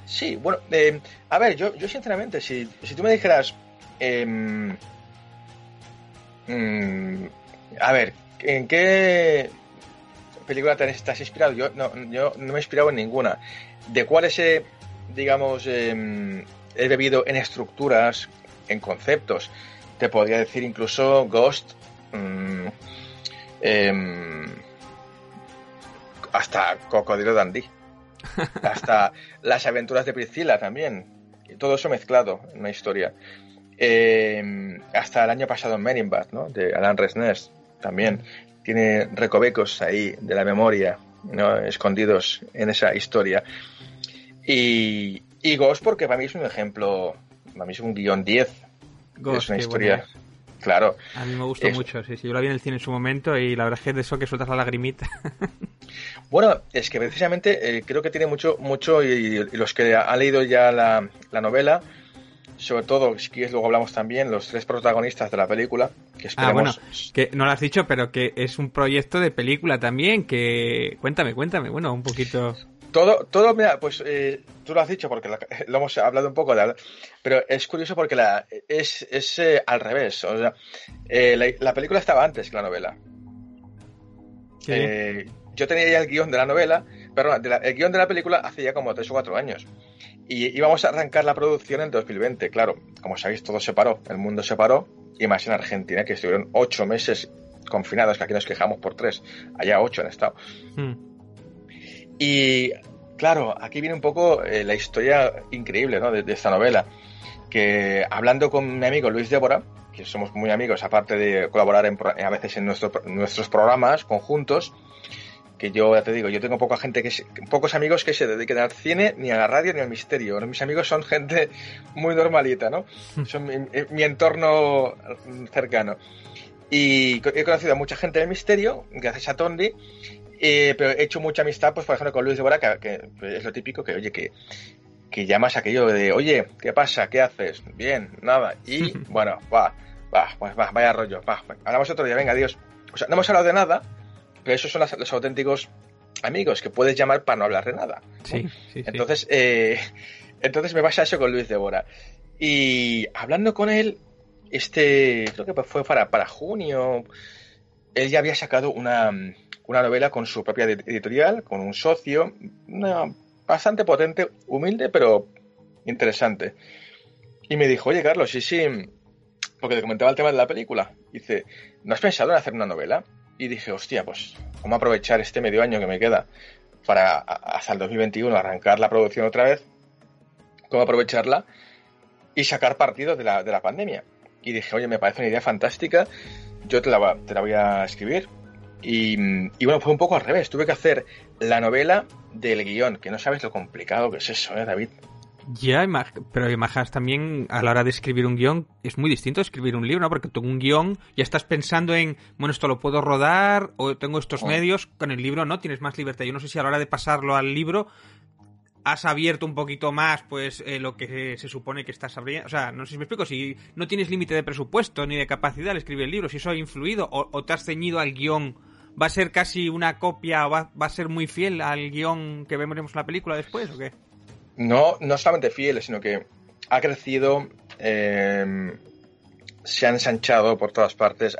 Sí, 0.06 0.36
bueno, 0.36 0.60
eh, 0.72 1.00
a 1.30 1.38
ver, 1.38 1.56
yo, 1.56 1.76
yo 1.76 1.88
sinceramente, 1.88 2.42
si, 2.42 2.68
si 2.84 2.96
tú 2.96 3.04
me 3.04 3.12
dijeras, 3.12 3.54
eh, 4.00 4.26
Mm, 6.50 7.28
a 7.80 7.92
ver, 7.92 8.14
¿en 8.40 8.68
qué 8.68 9.52
película 10.48 10.76
te 10.76 10.90
estás 10.90 11.20
inspirado? 11.20 11.54
Yo 11.54 11.70
no, 11.70 11.96
yo 12.10 12.34
no 12.38 12.54
me 12.54 12.60
he 12.60 12.62
inspirado 12.62 12.90
en 12.90 12.96
ninguna. 12.96 13.38
¿De 13.88 14.06
cuáles 14.06 14.40
he, 14.40 14.66
digamos, 15.14 15.68
em, 15.68 16.44
he 16.76 16.88
bebido 16.88 17.24
en 17.28 17.36
estructuras, 17.36 18.30
en 18.70 18.80
conceptos? 18.80 19.52
Te 19.98 20.08
podría 20.10 20.38
decir 20.38 20.64
incluso 20.64 21.28
Ghost, 21.28 21.74
mm, 22.14 22.68
em, 23.62 24.46
hasta 26.32 26.78
Cocodrilo 26.88 27.34
Dandy, 27.34 27.66
hasta 28.64 29.12
las 29.42 29.66
aventuras 29.66 30.06
de 30.06 30.14
Priscila 30.14 30.58
también. 30.58 31.06
Todo 31.58 31.76
eso 31.76 31.90
mezclado 31.90 32.42
en 32.54 32.60
una 32.60 32.70
historia. 32.70 33.14
Eh, 33.78 34.78
hasta 34.94 35.24
el 35.24 35.30
año 35.30 35.48
pasado 35.48 35.76
en 35.76 35.82
Men 35.82 36.12
¿no? 36.32 36.50
De 36.50 36.74
Alan 36.76 36.98
Resners 36.98 37.52
también. 37.82 38.22
Tiene 38.64 39.06
recovecos 39.14 39.82
ahí 39.82 40.16
de 40.20 40.36
la 40.36 40.44
memoria, 40.44 40.98
¿no? 41.24 41.58
Escondidos 41.58 42.42
en 42.54 42.70
esa 42.70 42.94
historia. 42.94 43.44
Y, 44.46 45.24
y 45.42 45.56
Ghost 45.56 45.84
porque 45.84 46.08
para 46.08 46.18
mí 46.18 46.26
es 46.26 46.36
un 46.36 46.46
ejemplo, 46.46 47.16
para 47.60 47.68
mí 47.68 47.74
es 47.74 47.80
un 47.80 47.94
guion 47.94 48.24
10. 48.24 48.50
es 49.38 49.50
una 49.50 49.58
historia 49.58 50.06
Claro. 50.62 50.98
A 51.16 51.26
mí 51.26 51.36
me 51.36 51.44
gustó 51.44 51.70
mucho, 51.72 52.04
sí, 52.04 52.18
sí. 52.18 52.28
Yo 52.28 52.34
la 52.34 52.42
vi 52.42 52.48
en 52.48 52.54
el 52.54 52.60
cine 52.60 52.76
en 52.76 52.82
su 52.82 52.92
momento 52.92 53.38
y 53.38 53.56
la 53.56 53.64
verdad 53.64 53.80
es 53.80 53.84
que 53.84 53.94
de 53.94 54.02
eso 54.02 54.20
que 54.20 54.28
sueltas 54.28 54.50
la 54.50 54.56
lagrimita. 54.56 55.10
bueno, 56.30 56.62
es 56.74 56.90
que 56.90 57.00
precisamente 57.00 57.78
eh, 57.78 57.84
creo 57.86 58.02
que 58.02 58.10
tiene 58.10 58.28
mucho, 58.28 58.58
mucho 58.60 59.04
y, 59.04 59.46
los 59.52 59.74
que 59.74 59.96
han 59.96 60.20
leído 60.20 60.44
ya 60.44 60.72
la, 60.72 61.08
novela, 61.42 61.82
sobre 62.58 62.84
todo, 62.84 63.18
si 63.18 63.30
quieres 63.30 63.52
luego 63.52 63.68
hablamos 63.68 63.94
también, 63.94 64.32
los 64.32 64.50
tres 64.50 64.66
protagonistas 64.66 65.32
de 65.32 65.38
la 65.38 65.48
película, 65.48 65.92
que 66.18 66.28
esperemos... 66.28 66.78
Ah, 66.78 66.82
bueno, 66.82 67.14
que 67.14 67.30
no 67.34 67.46
lo 67.46 67.52
has 67.52 67.60
dicho, 67.62 67.88
pero 67.88 68.12
que 68.12 68.34
es 68.36 68.60
un 68.60 68.70
proyecto 68.70 69.20
de 69.20 69.32
película 69.32 69.80
también, 69.80 70.26
que... 70.26 70.98
Cuéntame, 71.00 71.34
cuéntame, 71.34 71.70
bueno, 71.70 71.94
un 71.94 72.04
poquito... 72.04 72.56
Todo, 72.92 73.26
todo, 73.26 73.54
mira, 73.54 73.80
pues 73.80 74.02
eh, 74.06 74.42
tú 74.64 74.74
lo 74.74 74.82
has 74.82 74.88
dicho 74.88 75.10
porque 75.10 75.30
lo 75.30 75.38
hemos 75.78 75.98
hablado 75.98 76.28
un 76.28 76.34
poco, 76.34 76.56
de, 76.56 76.74
pero 77.22 77.44
es 77.48 77.68
curioso 77.68 77.96
porque 77.96 78.16
la, 78.16 78.48
es, 78.68 79.08
es 79.12 79.40
eh, 79.40 79.64
al 79.66 79.80
revés. 79.80 80.24
O 80.24 80.38
sea, 80.38 80.54
eh, 81.08 81.56
la, 81.60 81.74
película 81.74 82.00
estaba 82.00 82.24
antes 82.24 82.50
que 82.50 82.56
la 82.56 82.64
novela. 82.64 82.98
yo 84.68 85.68
tenía 85.68 85.90
ya 85.90 86.00
el 86.00 86.08
guion 86.08 86.32
de 86.32 86.38
la 86.38 86.46
novela, 86.46 86.86
perdón, 87.14 87.44
el 87.64 87.74
guion 87.76 87.92
de 87.92 87.98
la 87.98 88.08
película 88.08 88.38
hace 88.38 88.64
ya 88.64 88.74
como 88.74 88.94
tres 88.94 89.10
o 89.10 89.14
cuatro 89.14 89.36
años. 89.36 89.68
Y 90.28 90.56
íbamos 90.56 90.86
a 90.86 90.90
arrancar 90.90 91.26
la 91.26 91.34
producción 91.34 91.82
en 91.82 91.92
2020, 91.92 92.50
claro. 92.50 92.76
Como 93.02 93.18
sabéis, 93.18 93.44
todo 93.44 93.60
se 93.60 93.74
paró, 93.74 94.00
el 94.10 94.18
mundo 94.18 94.44
se 94.44 94.56
paró, 94.56 94.88
y 95.20 95.28
más 95.28 95.46
en 95.48 95.54
Argentina, 95.54 96.06
que 96.06 96.14
estuvieron 96.14 96.50
ocho 96.54 96.86
meses 96.86 97.32
confinados, 97.70 98.18
que 98.18 98.24
aquí 98.24 98.34
nos 98.34 98.46
quejamos 98.46 98.80
por 98.80 98.96
tres, 98.96 99.24
allá 99.58 99.82
ocho 99.82 100.02
han 100.02 100.08
estado. 100.08 100.36
Hmm. 100.76 101.09
Y 102.20 102.72
claro, 103.18 103.56
aquí 103.60 103.82
viene 103.82 103.96
un 103.96 104.02
poco 104.02 104.44
eh, 104.44 104.64
la 104.64 104.76
historia 104.76 105.34
increíble 105.50 106.00
de, 106.00 106.34
esta 106.34 106.52
novela. 106.52 106.86
Que 107.50 108.06
hablando 108.12 108.52
con 108.52 108.78
mi 108.78 108.86
amigo 108.86 109.10
Luis 109.10 109.32
Débora, 109.32 109.64
que 109.92 110.06
somos 110.06 110.36
muy 110.36 110.52
amigos, 110.52 110.84
aparte 110.84 111.16
de 111.16 111.50
colaborar 111.50 111.86
a 111.86 112.30
veces 112.30 112.58
en 112.58 112.66
nuestros 112.66 113.50
programas 113.50 114.06
conjuntos, 114.06 114.74
que 115.60 115.72
yo 115.72 115.94
ya 115.94 116.04
te 116.04 116.14
digo, 116.14 116.30
yo 116.30 116.40
tengo 116.40 116.58
poca 116.58 116.78
gente 116.78 117.04
que 117.04 117.12
pocos 117.50 117.76
amigos 117.76 118.04
que 118.04 118.14
se 118.14 118.26
dediquen 118.26 118.58
al 118.58 118.72
cine, 118.72 119.14
ni 119.18 119.30
a 119.30 119.38
la 119.38 119.46
radio, 119.46 119.74
ni 119.74 119.82
al 119.82 119.90
misterio. 119.90 120.40
Mis 120.42 120.62
amigos 120.62 120.88
son 120.88 121.04
gente 121.04 121.50
muy 121.94 122.16
normalita, 122.16 122.70
¿no? 122.70 122.86
Son 123.26 123.46
mi, 123.46 124.04
entorno 124.04 124.96
cercano. 125.52 125.98
Y 126.72 127.22
he 127.36 127.44
conocido 127.44 127.74
a 127.74 127.76
mucha 127.76 127.96
gente 127.96 128.20
del 128.20 128.30
misterio, 128.30 128.86
gracias 128.92 129.28
a 129.28 129.36
Tondi, 129.36 129.74
eh, 130.40 130.76
pero 130.78 130.92
he 130.92 131.04
hecho 131.04 131.20
mucha 131.20 131.42
amistad, 131.42 131.74
pues 131.74 131.86
por 131.86 131.96
ejemplo, 131.96 132.14
con 132.14 132.26
Luis 132.26 132.38
de 132.38 132.44
Bora, 132.44 132.60
que, 132.60 133.10
es 133.22 133.44
lo 133.44 133.52
típico, 133.52 133.84
que 133.84 133.96
oye, 133.96 134.12
que, 134.12 134.32
que 135.12 135.26
llamas 135.26 135.58
aquello 135.58 135.88
de, 135.88 136.14
oye, 136.14 136.48
¿qué 136.62 136.72
pasa? 136.72 137.10
¿Qué 137.10 137.22
haces? 137.22 137.62
Bien, 137.76 138.12
nada. 138.22 138.56
Y 138.66 138.98
bueno, 139.10 139.38
va, 139.54 139.74
va, 140.14 140.30
pues 140.40 140.58
va, 140.58 140.72
vaya 140.72 140.94
rollo, 140.94 141.22
va, 141.28 141.44
hablamos 141.66 141.90
otro 141.90 142.06
día, 142.06 142.16
venga, 142.16 142.32
adiós. 142.32 142.58
O 142.94 142.98
sea, 142.98 143.08
no 143.08 143.16
hemos 143.16 143.30
hablado 143.30 143.46
de 143.46 143.54
nada, 143.54 143.82
pero 144.44 144.56
esos 144.56 144.72
son 144.72 144.82
los, 144.82 145.14
auténticos 145.14 145.70
amigos 146.24 146.62
que 146.62 146.70
puedes 146.70 146.96
llamar 146.96 147.24
para 147.24 147.38
no 147.38 147.46
hablar 147.46 147.66
de 147.66 147.74
nada. 147.74 148.02
Sí, 148.24 148.48
sí, 148.72 148.84
Entonces, 148.86 149.28
Eh, 149.30 149.80
entonces 150.42 150.74
me 150.74 150.82
pasa 150.82 151.04
eso 151.04 151.20
con 151.20 151.32
Luis 151.32 151.50
de 151.50 151.58
Bora. 151.58 151.86
Y 152.40 153.08
hablando 153.14 153.54
con 153.54 153.70
él, 153.70 153.98
este, 154.50 155.26
creo 155.34 155.46
que 155.46 155.64
fue 155.64 155.84
para, 155.84 156.10
para 156.10 156.26
junio, 156.26 157.04
él 157.94 158.10
ya 158.10 158.20
había 158.20 158.36
sacado 158.36 158.72
una, 158.72 159.12
una 159.70 159.84
novela 159.84 160.10
con 160.10 160.26
su 160.26 160.44
propia 160.44 160.64
editorial, 160.64 161.44
con 161.44 161.60
un 161.60 161.76
socio, 161.76 162.34
bastante 163.46 163.86
potente, 163.86 164.32
humilde, 164.48 164.90
pero 164.90 165.28
interesante. 165.86 166.56
Y 167.48 167.56
me 167.56 167.68
dijo, 167.68 167.92
oye 167.92 168.02
Carlos, 168.02 168.32
sí, 168.32 168.42
sí, 168.42 168.64
porque 169.62 169.76
te 169.76 169.84
comentaba 169.84 170.10
el 170.10 170.18
tema 170.18 170.32
de 170.32 170.38
la 170.38 170.48
película. 170.48 170.94
Dice, 171.14 171.46
¿no 171.84 171.94
has 171.94 172.02
pensado 172.02 172.32
en 172.32 172.38
hacer 172.38 172.54
una 172.54 172.66
novela? 172.66 173.04
Y 173.38 173.48
dije, 173.48 173.72
hostia, 173.72 174.04
pues, 174.04 174.36
¿cómo 174.60 174.76
aprovechar 174.76 175.22
este 175.22 175.40
medio 175.40 175.62
año 175.62 175.80
que 175.80 175.86
me 175.86 176.00
queda 176.00 176.26
para 176.88 177.20
hasta 177.20 177.74
el 177.74 177.78
2021 177.78 178.36
arrancar 178.36 178.80
la 178.80 178.90
producción 178.90 179.28
otra 179.28 179.44
vez? 179.44 179.64
¿Cómo 180.68 180.82
aprovecharla 180.82 181.46
y 182.34 182.44
sacar 182.44 182.76
partido 182.76 183.16
de 183.16 183.24
la, 183.24 183.44
de 183.44 183.52
la 183.52 183.62
pandemia? 183.62 184.04
Y 184.42 184.52
dije, 184.52 184.76
oye, 184.76 184.88
me 184.88 184.98
parece 184.98 185.22
una 185.22 185.30
idea 185.30 185.42
fantástica, 185.42 186.08
yo 186.66 186.82
te 186.82 186.90
la, 186.90 187.18
te 187.24 187.36
la 187.36 187.42
voy 187.42 187.54
a 187.54 187.86
escribir, 187.86 188.28
y, 188.82 189.16
bueno, 189.66 189.80
fue 189.82 189.92
un 189.92 189.98
poco 189.98 190.16
al 190.16 190.22
revés. 190.22 190.50
Tuve 190.50 190.66
que 190.66 190.72
hacer 190.72 191.06
la 191.40 191.60
novela 191.60 192.06
del 192.34 192.64
guion, 192.64 192.98
que 192.98 193.12
no 193.12 193.20
sabes 193.20 193.44
lo 193.44 193.52
complicado 193.52 194.10
que 194.12 194.18
es 194.18 194.30
eso, 194.30 194.56
¿eh, 194.56 194.66
David? 194.66 194.90
Ya, 195.52 195.88
pero 196.32 196.52
imaginas 196.52 196.92
también 196.92 197.48
a 197.50 197.64
la 197.64 197.72
hora 197.72 197.84
de 197.84 197.90
escribir 197.90 198.28
un 198.28 198.36
guion 198.36 198.68
es 198.84 199.00
muy 199.00 199.10
distinto 199.10 199.42
escribir 199.42 199.76
un 199.76 199.88
libro, 199.88 200.02
¿no? 200.02 200.10
Porque 200.10 200.28
tú 200.28 200.42
un 200.42 200.60
guion 200.60 201.00
ya 201.18 201.24
estás 201.24 201.44
pensando 201.44 201.96
en, 201.96 202.18
bueno, 202.38 202.52
esto 202.52 202.68
lo 202.68 202.80
puedo 202.80 203.02
rodar 203.02 203.72
o 203.78 203.98
tengo 203.98 204.20
estos 204.20 204.44
oh. 204.44 204.48
medios. 204.48 204.86
Con 204.86 205.10
el 205.10 205.24
libro 205.24 205.46
no, 205.46 205.60
tienes 205.60 205.82
más 205.82 205.98
libertad. 205.98 206.26
Yo 206.26 206.34
no 206.34 206.40
sé 206.40 206.48
si 206.48 206.60
a 206.60 206.64
la 206.64 206.70
hora 206.70 206.78
de 206.78 206.86
pasarlo 206.86 207.36
al 207.36 207.56
libro 207.56 207.88
has 208.84 209.06
abierto 209.06 209.46
un 209.46 209.56
poquito 209.56 209.92
más 209.92 210.24
pues 210.24 210.64
eh, 210.66 210.80
lo 210.80 210.96
que 210.96 211.36
se 211.38 211.50
supone 211.50 211.84
que 211.84 211.92
estás 211.92 212.16
abriendo. 212.18 212.46
O 212.46 212.50
sea, 212.50 212.72
no 212.72 212.86
sé 212.86 212.92
si 212.92 212.98
me 213.00 213.06
explico, 213.06 213.26
si 213.26 213.58
no 213.76 213.88
tienes 213.88 214.12
límite 214.12 214.36
de 214.36 214.44
presupuesto 214.44 215.08
ni 215.08 215.16
de 215.16 215.26
capacidad 215.26 215.72
al 215.72 215.78
escribir 215.78 216.06
el 216.06 216.12
libro, 216.12 216.30
si 216.30 216.38
eso 216.38 216.52
ha 216.52 216.56
influido 216.56 217.10
o, 217.12 217.28
o 217.32 217.44
te 217.44 217.54
has 217.54 217.66
ceñido 217.66 218.00
al 218.00 218.14
guion 218.14 218.56
¿Va 219.02 219.06
a 219.06 219.10
ser 219.10 219.32
casi 219.32 219.70
una 219.70 219.98
copia 219.98 220.48
o 220.48 220.50
va, 220.50 220.72
a 220.80 220.90
ser 220.90 221.10
muy 221.10 221.28
fiel 221.28 221.62
al 221.62 221.90
guion 221.90 222.46
que 222.46 222.58
veremos 222.58 222.92
en 222.92 222.98
la 222.98 223.06
película 223.06 223.36
después 223.36 223.70
o 223.70 223.78
qué? 223.78 223.92
No, 224.58 224.98
no 225.00 225.18
solamente 225.18 225.50
fiel, 225.50 225.82
sino 225.82 226.02
que 226.02 226.26
ha 226.70 226.82
crecido, 226.82 227.48
em, 227.78 228.78
se 229.64 229.88
ha 229.88 229.90
ensanchado 229.90 230.58
por 230.58 230.72
todas 230.72 230.96
partes. 230.96 231.38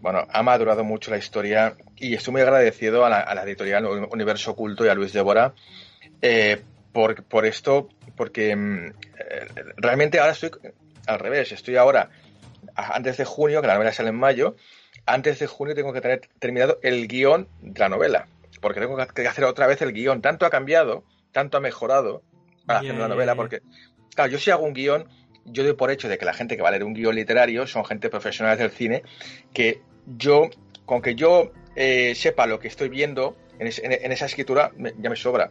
Bueno, 0.00 0.26
ha 0.30 0.42
madurado 0.42 0.84
mucho 0.84 1.10
la 1.10 1.18
historia 1.18 1.76
y 1.96 2.14
estoy 2.14 2.32
muy 2.32 2.42
agradecido 2.42 3.04
a 3.04 3.10
la, 3.10 3.42
editorial 3.44 3.86
Universo 3.86 4.52
Oculto 4.52 4.84
y 4.84 4.88
a 4.88 4.94
Luis 4.94 5.12
Débora 5.12 5.54
eh, 6.20 6.62
por, 6.92 7.24
por, 7.24 7.46
esto, 7.46 7.88
porque 8.16 8.50
em, 8.50 8.92
realmente 9.76 10.18
ahora 10.18 10.32
estoy 10.32 10.50
al 11.06 11.18
revés, 11.18 11.52
estoy 11.52 11.76
ahora 11.76 12.10
antes 12.74 13.16
de 13.16 13.24
junio, 13.24 13.60
que 13.60 13.66
la 13.66 13.74
novela 13.74 13.92
sale 13.92 14.10
en 14.10 14.16
mayo, 14.16 14.56
antes 15.06 15.38
de 15.38 15.46
junio 15.46 15.74
tengo 15.74 15.92
que 15.92 16.00
tener 16.00 16.28
terminado 16.38 16.78
el 16.82 17.06
guion 17.06 17.48
de 17.60 17.80
la 17.80 17.88
novela. 17.88 18.28
Porque 18.60 18.80
tengo 18.80 18.96
que 18.96 19.28
hacer 19.28 19.44
otra 19.44 19.66
vez 19.66 19.82
el 19.82 19.92
guion. 19.92 20.22
Tanto 20.22 20.46
ha 20.46 20.50
cambiado, 20.50 21.04
tanto 21.32 21.58
ha 21.58 21.60
mejorado 21.60 22.22
para 22.66 22.80
hacer 22.80 22.94
una 22.94 23.08
novela. 23.08 23.34
Porque, 23.34 23.60
claro, 24.14 24.30
yo 24.30 24.38
si 24.38 24.50
hago 24.50 24.64
un 24.64 24.72
guion, 24.72 25.08
yo 25.44 25.64
doy 25.64 25.74
por 25.74 25.90
hecho 25.90 26.08
de 26.08 26.16
que 26.16 26.24
la 26.24 26.32
gente 26.32 26.56
que 26.56 26.62
va 26.62 26.68
a 26.68 26.70
leer 26.72 26.84
un 26.84 26.94
guion 26.94 27.14
literario 27.14 27.66
son 27.66 27.84
gente 27.84 28.08
profesional 28.08 28.56
del 28.56 28.70
cine, 28.70 29.02
que 29.52 29.82
yo, 30.06 30.48
con 30.86 31.02
que 31.02 31.14
yo 31.14 31.52
eh, 31.76 32.14
sepa 32.14 32.46
lo 32.46 32.58
que 32.58 32.68
estoy 32.68 32.88
viendo 32.88 33.36
en, 33.58 33.66
esa 34.12 34.26
escritura, 34.26 34.72
ya 34.98 35.10
me 35.10 35.16
sobra. 35.16 35.50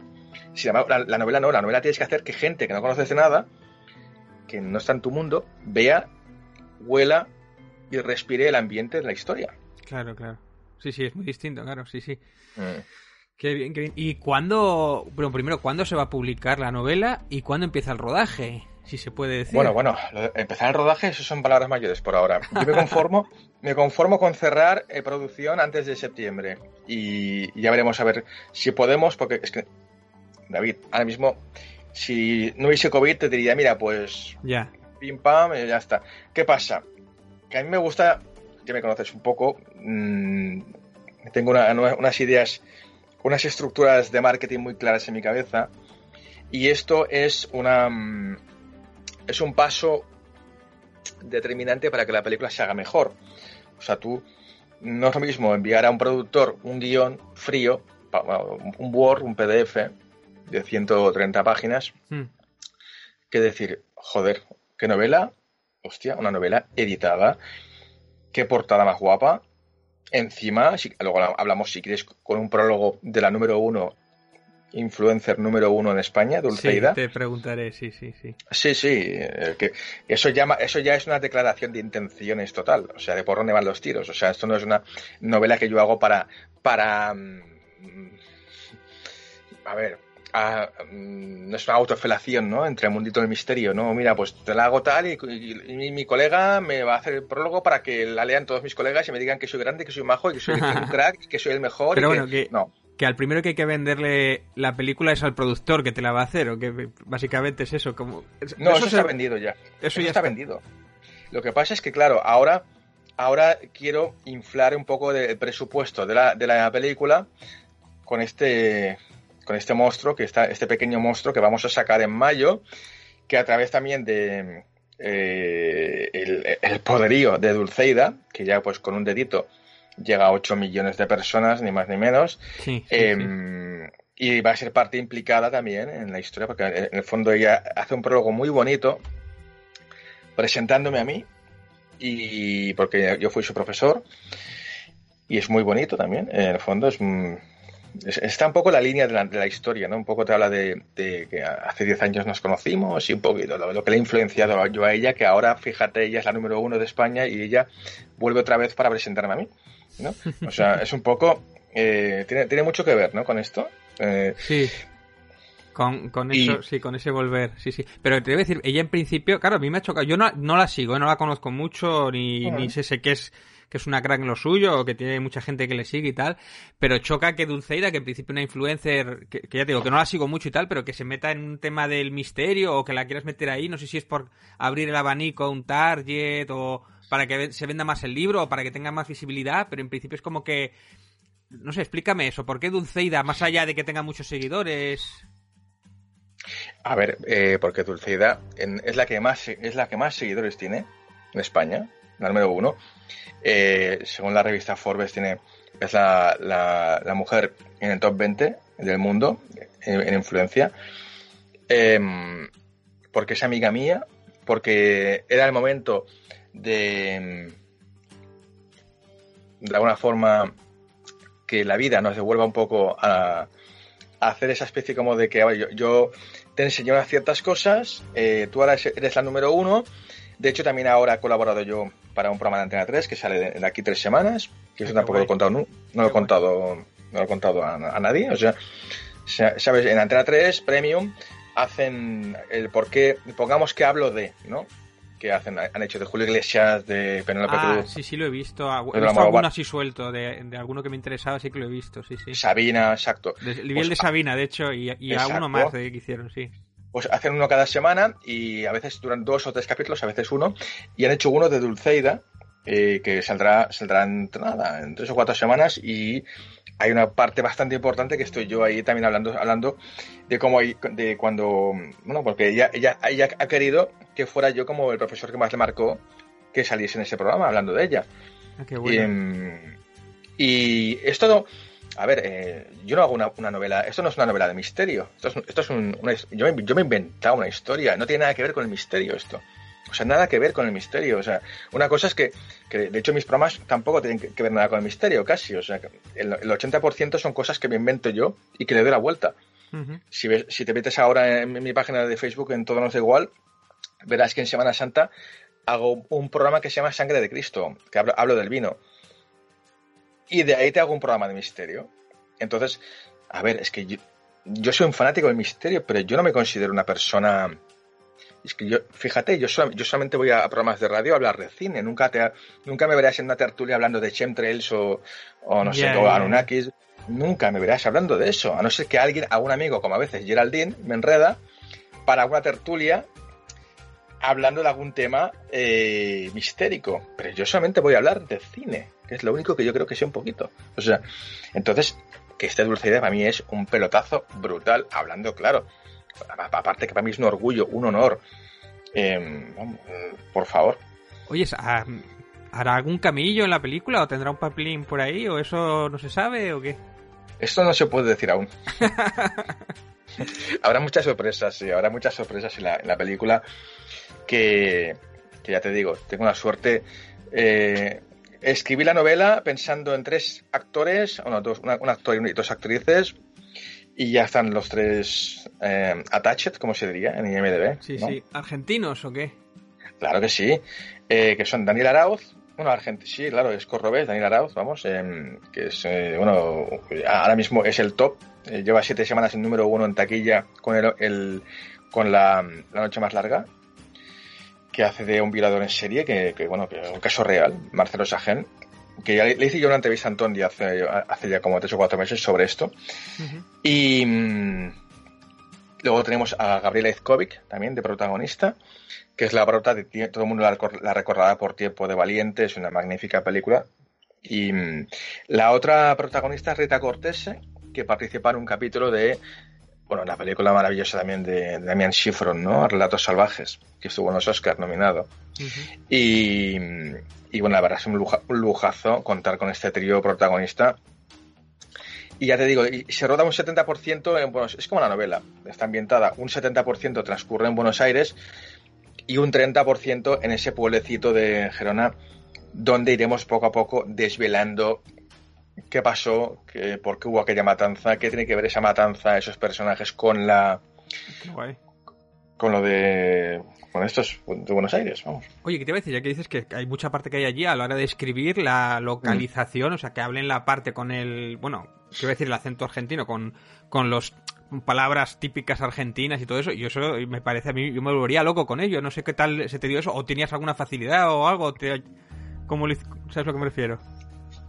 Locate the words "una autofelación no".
91.68-92.66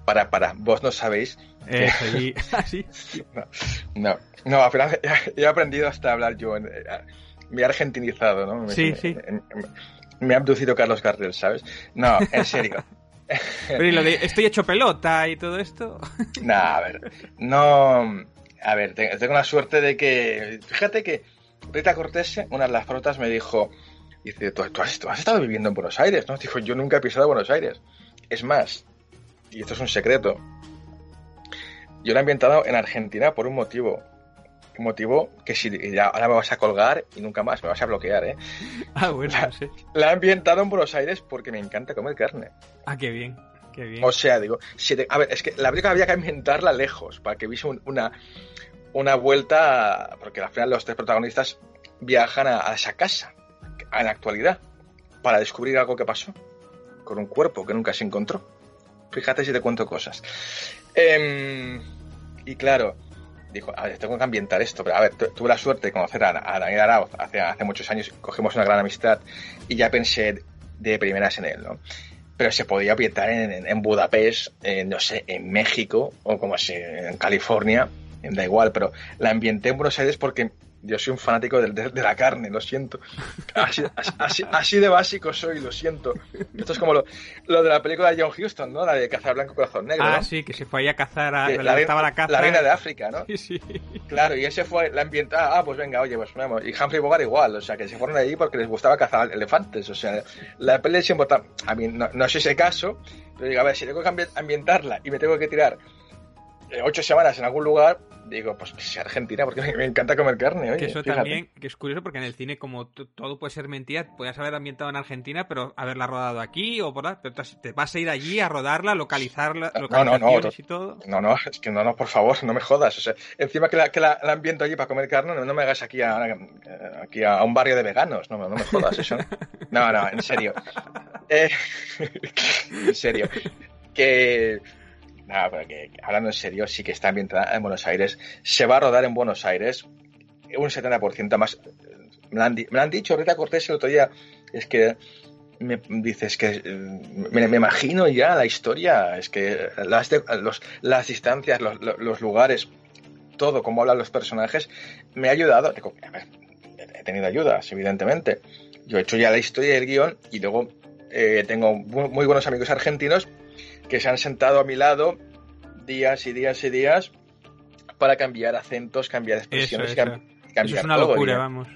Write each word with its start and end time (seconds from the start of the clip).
Para, 0.05 0.31
para, 0.31 0.53
vos 0.57 0.83
no 0.83 0.93
sabéis. 0.93 1.38
Eh, 1.67 1.90
sí. 2.67 2.85
No, 3.95 4.19
no, 4.45 4.59
no 4.61 4.71
he 5.37 5.47
aprendido 5.47 5.88
hasta 5.88 6.12
hablar 6.12 6.37
yo, 6.37 6.57
en, 6.57 6.67
eh, 6.67 6.85
me 7.51 7.62
he 7.62 7.64
argentinizado, 7.64 8.47
¿no? 8.47 8.69
sí, 8.69 8.95
sí. 8.95 9.17
me 10.21 10.35
ha 10.35 10.38
abducido 10.38 10.75
Carlos 10.75 11.03
Gardel, 11.03 11.33
¿sabes? 11.33 11.64
No, 11.95 12.19
en 12.33 12.45
serio. 12.45 12.85
Pero 13.69 13.85
¿y 13.85 13.93
lo 13.93 14.03
de 14.03 14.17
estoy 14.17 14.45
hecho 14.45 14.64
pelota 14.64 15.27
y 15.29 15.37
todo 15.37 15.59
esto? 15.59 15.99
No, 16.43 16.55
a 16.55 16.81
ver, 16.81 17.01
no 17.38 18.27
a 18.64 18.75
ver, 18.75 18.95
tengo 18.95 19.35
la 19.35 19.45
suerte 19.45 19.81
de 19.81 19.97
que. 19.97 20.59
Fíjate 20.67 21.03
que 21.03 21.23
Rita 21.71 21.95
Cortés, 21.95 22.40
una 22.51 22.67
de 22.67 22.73
las 22.73 22.87
frotas, 22.87 23.19
me 23.19 23.29
dijo: 23.29 23.71
Dice, 24.25 24.53
¿tú, 24.53 24.62
has, 24.81 25.01
estado 25.19 25.40
viviendo 25.40 25.69
en 25.69 25.75
Buenos 25.75 26.01
Aires, 26.01 26.27
¿no? 26.27 26.37
Dijo, 26.38 26.59
yo 26.59 26.75
nunca 26.75 26.97
he 26.97 27.01
pisado 27.01 27.27
Buenos 27.27 27.51
Aires. 27.51 27.83
Es 28.31 28.43
más, 28.43 28.87
y 29.50 29.61
esto 29.61 29.74
es 29.74 29.80
un 29.80 29.88
secreto, 29.88 30.38
yo 32.04 32.12
la 32.12 32.20
he 32.20 32.22
ambientado 32.22 32.66
en 32.66 32.74
Argentina 32.74 33.35
por 33.35 33.46
un 33.46 33.54
motivo. 33.54 34.02
Un 34.76 34.85
motivo 34.85 35.30
que 35.44 35.54
si 35.54 35.70
ya 35.92 36.07
ahora 36.07 36.28
me 36.28 36.35
vas 36.35 36.50
a 36.50 36.57
colgar 36.57 37.04
y 37.14 37.20
nunca 37.20 37.42
más, 37.44 37.62
me 37.62 37.68
vas 37.68 37.80
a 37.80 37.87
bloquear, 37.87 38.24
¿eh? 38.24 38.37
Ah, 38.94 39.11
bueno, 39.11 39.35
sí. 39.52 39.68
La 39.94 40.11
he 40.11 40.12
ambientado 40.12 40.62
en 40.62 40.68
Buenos 40.68 40.94
Aires 40.94 41.20
porque 41.22 41.52
me 41.52 41.59
encanta 41.61 41.94
comer 41.94 42.14
carne. 42.14 42.50
Ah, 42.85 42.96
qué 42.96 43.11
bien. 43.11 43.37
Qué 43.72 43.85
bien. 43.85 44.04
O 44.04 44.12
sea, 44.12 44.38
digo, 44.40 44.59
a 45.09 45.18
ver, 45.18 45.33
es 45.33 45.42
que 45.42 45.52
la 45.57 45.70
película 45.70 45.92
había 45.92 46.07
que 46.07 46.12
ambientarla 46.12 46.72
lejos 46.72 47.20
para 47.20 47.37
que 47.37 47.46
viese 47.46 47.68
una, 47.68 48.12
una 48.92 49.14
vuelta, 49.16 50.16
porque 50.20 50.40
al 50.40 50.50
final 50.50 50.70
los 50.70 50.85
tres 50.85 50.96
protagonistas 50.96 51.59
viajan 52.00 52.46
a, 52.46 52.72
esa 52.74 52.92
casa, 52.94 53.35
en 53.92 54.04
la 54.04 54.11
actualidad, 54.11 54.61
para 55.22 55.38
descubrir 55.38 55.78
algo 55.78 55.96
que 55.96 56.04
pasó 56.04 56.33
con 57.04 57.18
un 57.18 57.26
cuerpo 57.26 57.66
que 57.66 57.74
nunca 57.74 57.92
se 57.92 58.04
encontró. 58.04 58.48
Fíjate 59.14 59.44
si 59.44 59.53
te 59.53 59.61
cuento 59.61 59.87
cosas. 59.87 60.22
Em, 60.94 61.81
y 62.44 62.57
claro, 62.57 62.96
dijo, 63.53 63.72
a 63.77 63.85
ver, 63.85 63.98
tengo 63.98 64.18
que 64.18 64.24
ambientar 64.24 64.61
esto, 64.61 64.83
pero 64.83 64.96
a 64.96 65.00
ver, 65.00 65.14
tuve 65.14 65.48
la 65.48 65.57
suerte 65.57 65.87
de 65.87 65.92
conocer 65.92 66.24
a, 66.24 66.59
Daniel 66.59 66.81
Arauz 66.81 67.11
hace, 67.16 67.40
hace 67.40 67.64
muchos 67.64 67.88
años, 67.90 68.12
cogimos 68.20 68.55
una 68.57 68.64
gran 68.64 68.81
amistad 68.81 69.20
y 69.68 69.77
ya 69.77 69.90
pensé 69.90 70.42
de 70.79 70.98
primeras 70.98 71.38
en 71.38 71.44
él, 71.44 71.62
¿no? 71.62 71.79
Pero 72.37 72.50
se 72.50 72.64
podía 72.64 72.92
ambientar 72.92 73.31
en, 73.31 73.66
en 73.66 73.83
Budapest, 73.83 74.53
no 74.87 74.98
sé, 74.98 75.22
en 75.29 75.53
México 75.53 76.12
o 76.24 76.37
como 76.37 76.59
si 76.59 76.72
en 76.72 77.16
California, 77.16 77.88
da 78.22 78.44
igual, 78.44 78.72
pero 78.72 78.92
la 79.18 79.31
ambienté 79.31 79.68
en 79.68 79.77
Buenos 79.77 79.98
Aires 79.98 80.16
porque 80.16 80.50
yo 80.85 80.99
soy 80.99 81.12
un 81.12 81.18
fanático 81.18 81.61
de, 81.61 82.03
la 82.03 82.14
carne, 82.14 82.51
lo 82.51 82.61
siento. 82.61 83.01
Así, 84.51 84.79
de 84.79 84.88
básico 84.88 85.33
soy, 85.33 85.61
lo 85.61 85.73
siento. 85.73 86.14
Esto 86.57 86.73
es 86.73 86.79
como 86.79 86.94
lo, 86.94 87.05
de 87.62 87.68
la 87.68 87.83
película 87.83 88.12
de 88.12 88.23
John 88.23 88.33
Huston, 88.37 88.73
¿no? 88.73 88.85
La 88.85 88.94
de 88.94 89.09
Cazar 89.09 89.35
Blanco 89.35 89.55
Corazón 89.55 89.87
Negro. 89.87 90.05
Ah, 90.05 90.23
sí, 90.23 90.44
que 90.44 90.53
se 90.53 90.66
fue 90.66 90.81
ahí 90.81 90.88
a 90.88 90.94
cazar 90.94 91.35
a. 91.35 91.49
La, 91.49 91.81
estaba 91.81 92.03
la, 92.03 92.14
caza. 92.14 92.33
la 92.33 92.40
reina 92.40 92.62
de 92.62 92.70
África, 92.70 93.11
¿no? 93.11 93.25
Sí, 93.27 93.37
sí. 93.37 93.61
Claro, 94.07 94.37
y 94.37 94.44
ese 94.44 94.64
fue 94.64 94.90
la 94.90 95.03
ambientada. 95.03 95.59
Ah, 95.59 95.64
pues 95.64 95.79
venga, 95.79 96.01
oye, 96.01 96.16
pues 96.16 96.33
vamos. 96.35 96.62
Y 96.64 96.70
Humphrey 96.70 97.01
Bogart 97.01 97.23
igual, 97.23 97.57
o 97.57 97.61
sea, 97.61 97.77
que 97.77 97.88
se 97.88 97.97
fueron 97.97 98.16
allí 98.16 98.37
porque 98.37 98.59
les 98.59 98.68
gustaba 98.68 98.97
cazar 98.97 99.33
elefantes. 99.33 99.88
O 99.88 99.94
sea, 99.94 100.23
la 100.59 100.81
peli 100.81 100.99
es 100.99 101.11
importante. 101.11 101.49
A 101.66 101.75
mí 101.75 101.88
no, 101.88 102.09
no 102.12 102.25
es 102.25 102.35
ese 102.35 102.55
caso, 102.55 103.01
pero 103.37 103.49
digo, 103.49 103.61
a 103.61 103.64
ver, 103.64 103.77
si 103.77 103.87
tengo 103.87 104.03
que 104.03 104.27
ambientarla 104.35 105.01
y 105.03 105.11
me 105.11 105.18
tengo 105.18 105.38
que 105.38 105.49
tirar 105.49 105.79
ocho 106.83 107.03
semanas 107.03 107.39
en 107.39 107.45
algún 107.45 107.65
lugar, 107.65 107.99
digo, 108.27 108.57
pues 108.57 108.75
sea 108.79 109.03
Argentina, 109.03 109.45
porque 109.45 109.63
me 109.77 109.85
encanta 109.85 110.17
comer 110.17 110.37
carne. 110.37 110.71
Oye, 110.71 110.79
que 110.79 110.87
eso 110.87 111.03
también, 111.03 111.51
que 111.61 111.67
es 111.67 111.77
curioso, 111.77 112.03
porque 112.03 112.19
en 112.19 112.25
el 112.25 112.35
cine, 112.35 112.59
como 112.59 112.87
todo 112.89 113.39
puede 113.39 113.51
ser 113.51 113.69
mentira, 113.69 114.09
puedes 114.17 114.39
haber 114.39 114.55
ambientado 114.55 114.91
en 114.91 114.97
Argentina, 114.97 115.49
pero 115.49 115.75
haberla 115.77 116.07
rodado 116.07 116.41
aquí 116.41 116.81
o 116.81 116.93
por 116.93 117.07
ahí, 117.07 117.17
pero 117.23 117.35
te 117.35 117.73
vas 117.73 117.95
a 117.95 117.99
ir 117.99 118.09
allí 118.09 118.41
a 118.41 118.49
rodarla, 118.49 118.95
localizarla, 118.95 119.73
no, 119.91 120.05
no, 120.05 120.19
no, 120.19 120.39
y 120.39 120.63
todo. 120.63 120.99
No, 121.07 121.21
no, 121.21 121.37
es 121.51 121.59
que 121.59 121.71
no, 121.71 121.85
no, 121.85 121.95
por 121.97 122.09
favor, 122.09 122.43
no 122.45 122.55
me 122.55 122.61
jodas. 122.61 122.97
O 122.99 123.01
sea, 123.01 123.15
encima 123.39 123.69
que 123.69 123.77
la, 123.77 123.91
que 123.91 124.01
la, 124.01 124.19
ambiento 124.23 124.65
allí 124.65 124.77
para 124.77 124.89
comer 124.89 125.09
carne, 125.09 125.35
no, 125.35 125.55
me 125.55 125.63
hagas 125.63 125.83
aquí 125.83 126.01
a, 126.03 126.19
aquí 127.03 127.25
a 127.25 127.43
un 127.43 127.55
barrio 127.55 127.77
de 127.77 127.83
veganos, 127.83 128.31
no, 128.31 128.39
no 128.39 128.57
me 128.57 128.65
jodas 128.65 128.99
eso. 128.99 129.17
No, 129.71 129.93
no, 129.93 130.09
en 130.09 130.23
serio. 130.23 130.55
Eh, 131.27 131.49
en 132.71 132.95
serio. 132.95 133.31
Que 133.95 134.61
nada, 135.27 135.51
pero 135.51 135.67
que, 135.67 135.91
hablando 136.03 136.29
en 136.29 136.35
serio, 136.35 136.67
sí 136.67 136.83
que 136.83 136.93
está 136.93 137.09
ambientada 137.09 137.55
en 137.55 137.63
Buenos 137.63 137.87
Aires. 137.87 138.19
Se 138.43 138.67
va 138.67 138.77
a 138.77 138.81
rodar 138.81 139.05
en 139.05 139.15
Buenos 139.15 139.45
Aires 139.45 139.87
un 140.57 140.69
70% 140.69 141.37
más. 141.37 141.59
Me 142.31 142.67
lo, 142.71 142.81
han, 142.81 142.91
dicho, 142.91 143.17
Rita 143.17 143.37
Cortés 143.37 143.69
el 143.69 143.77
otro 143.77 143.89
día, 143.89 144.11
es 144.53 144.67
que 144.67 144.97
me 145.61 145.81
dices 145.89 146.37
que 146.37 146.63
me, 146.65 147.45
imagino 147.45 148.09
ya 148.09 148.35
la 148.35 148.45
historia, 148.45 149.17
es 149.17 149.29
que 149.29 149.69
las, 149.87 150.11
las 150.83 151.07
distancias, 151.07 151.61
los, 151.61 152.21
lugares, 152.21 152.69
todo, 153.37 153.63
cómo 153.63 153.83
hablan 153.83 153.99
los 153.99 154.11
personajes, 154.11 154.69
me 155.15 155.29
ha 155.29 155.33
ayudado. 155.33 155.73
he 155.73 157.05
tenido 157.05 157.27
ayudas, 157.27 157.71
evidentemente. 157.73 158.41
Yo 158.87 158.99
he 158.99 159.03
hecho 159.03 159.17
ya 159.17 159.31
la 159.31 159.39
historia 159.39 159.75
del 159.75 159.87
guion 159.87 160.19
y 160.31 160.41
luego 160.41 160.69
eh, 161.14 161.44
tengo 161.46 161.74
muy 161.77 162.27
buenos 162.27 162.46
amigos 162.48 162.70
argentinos 162.70 163.29
que 163.88 164.00
se 164.00 164.09
han 164.09 164.18
sentado 164.18 164.59
a 164.59 164.64
mi 164.64 164.74
lado 164.74 165.16
días 165.87 166.27
y 166.27 166.33
días 166.33 166.64
y 166.64 166.70
días 166.70 167.12
para 167.98 168.16
cambiar 168.16 168.57
acentos, 168.57 169.09
cambiar 169.09 169.38
expresiones, 169.38 169.92
eso, 169.92 170.03
eso. 170.55 170.77
es 170.77 170.85
una 170.85 170.98
locura, 170.98 171.38
vamos. 171.38 171.68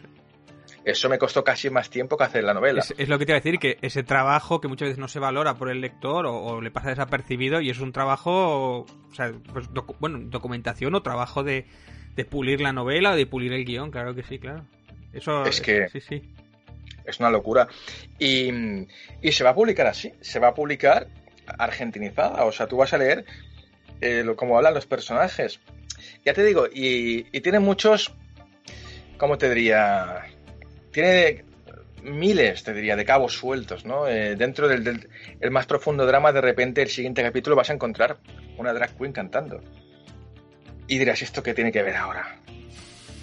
Eso 0.85 1.09
me 1.09 1.19
costó 1.19 1.45
casi 1.45 1.71
más 1.71 1.89
tiempo 1.89 2.17
que 2.17 2.25
hacer 2.25 2.43
la 2.43 2.55
novela. 2.55 2.83
Es, 2.97 3.09
lo 3.09 3.19
que 3.19 3.27
te 3.27 3.33
iba 3.33 3.37
a 3.37 3.41
decir, 3.41 3.59
que 3.61 3.79
ese 3.83 4.03
trabajo 4.03 4.61
que 4.61 4.69
muchas 4.69 4.89
veces 4.89 4.99
no 4.99 5.07
se 5.07 5.21
valora 5.21 5.55
por 5.55 5.71
el 5.71 5.81
lector 5.81 6.27
o, 6.27 6.61
le 6.61 6.71
pasa 6.71 6.89
desapercibido 6.89 7.61
y 7.61 7.71
es 7.71 7.79
un 7.79 7.93
trabajo, 7.93 8.81
o 8.81 9.15
sea, 9.15 9.33
pues, 9.53 9.69
bueno, 10.01 10.19
documentación 10.23 10.95
o 10.95 11.03
trabajo 11.03 11.45
de, 11.45 11.67
pulir 12.29 12.61
la 12.61 12.73
novela 12.73 13.13
o 13.13 13.17
de 13.17 13.27
pulir 13.27 13.53
el 13.53 13.65
guion, 13.65 13.91
claro 13.93 14.15
que 14.15 14.25
sí, 14.25 14.39
claro. 14.39 14.65
Eso 15.13 15.45
es 15.45 15.61
que 15.61 15.89
sí, 15.91 16.01
sí. 16.01 16.23
Es 17.09 17.19
una 17.21 17.31
locura. 17.31 17.67
Y, 18.19 18.51
y 19.23 19.33
se 19.33 19.45
va 19.45 19.51
a 19.51 19.55
publicar 19.55 19.87
así, 19.87 20.13
se 20.21 20.39
va 20.39 20.49
a 20.49 20.55
publicar 20.55 21.09
argentinizada. 21.47 22.45
O 22.45 22.53
sea, 22.53 22.67
tú 22.67 22.77
vas 22.77 22.93
a 22.93 22.99
leer 22.99 23.25
eh, 24.01 24.23
lo, 24.25 24.37
hablan 24.57 24.75
los 24.75 24.87
personajes. 24.87 25.61
ya 26.25 26.33
te 26.33 26.45
digo, 26.45 26.67
y, 26.73 27.25
tiene 27.41 27.59
muchos, 27.59 28.15
¿cómo 29.17 29.39
te 29.39 29.53
diría? 29.53 30.27
Tiene 30.93 31.45
miles, 32.03 32.63
te 32.63 32.73
diría, 32.73 32.97
de 32.97 33.05
cabos 33.05 33.35
sueltos, 33.35 33.85
¿no? 33.85 34.07
Eh, 34.07 34.37
dentro 34.37 34.69
del, 34.69 35.09
más 35.51 35.67
profundo 35.67 36.07
drama, 36.07 36.33
de 36.33 36.41
repente, 36.41 36.83
el 36.83 36.89
siguiente 36.89 37.23
capítulo 37.23 37.57
vas 37.57 37.71
a 37.71 37.75
encontrar 37.75 38.19
una 38.57 38.73
drag 38.73 38.97
queen 38.97 39.13
cantando. 39.13 39.61
Y 40.87 40.99
dirás, 40.99 41.21
¿esto 41.23 41.43
qué 41.43 41.55
tiene 41.55 41.73
que 41.73 41.83
ver 41.83 41.97
ahora? 41.97 42.41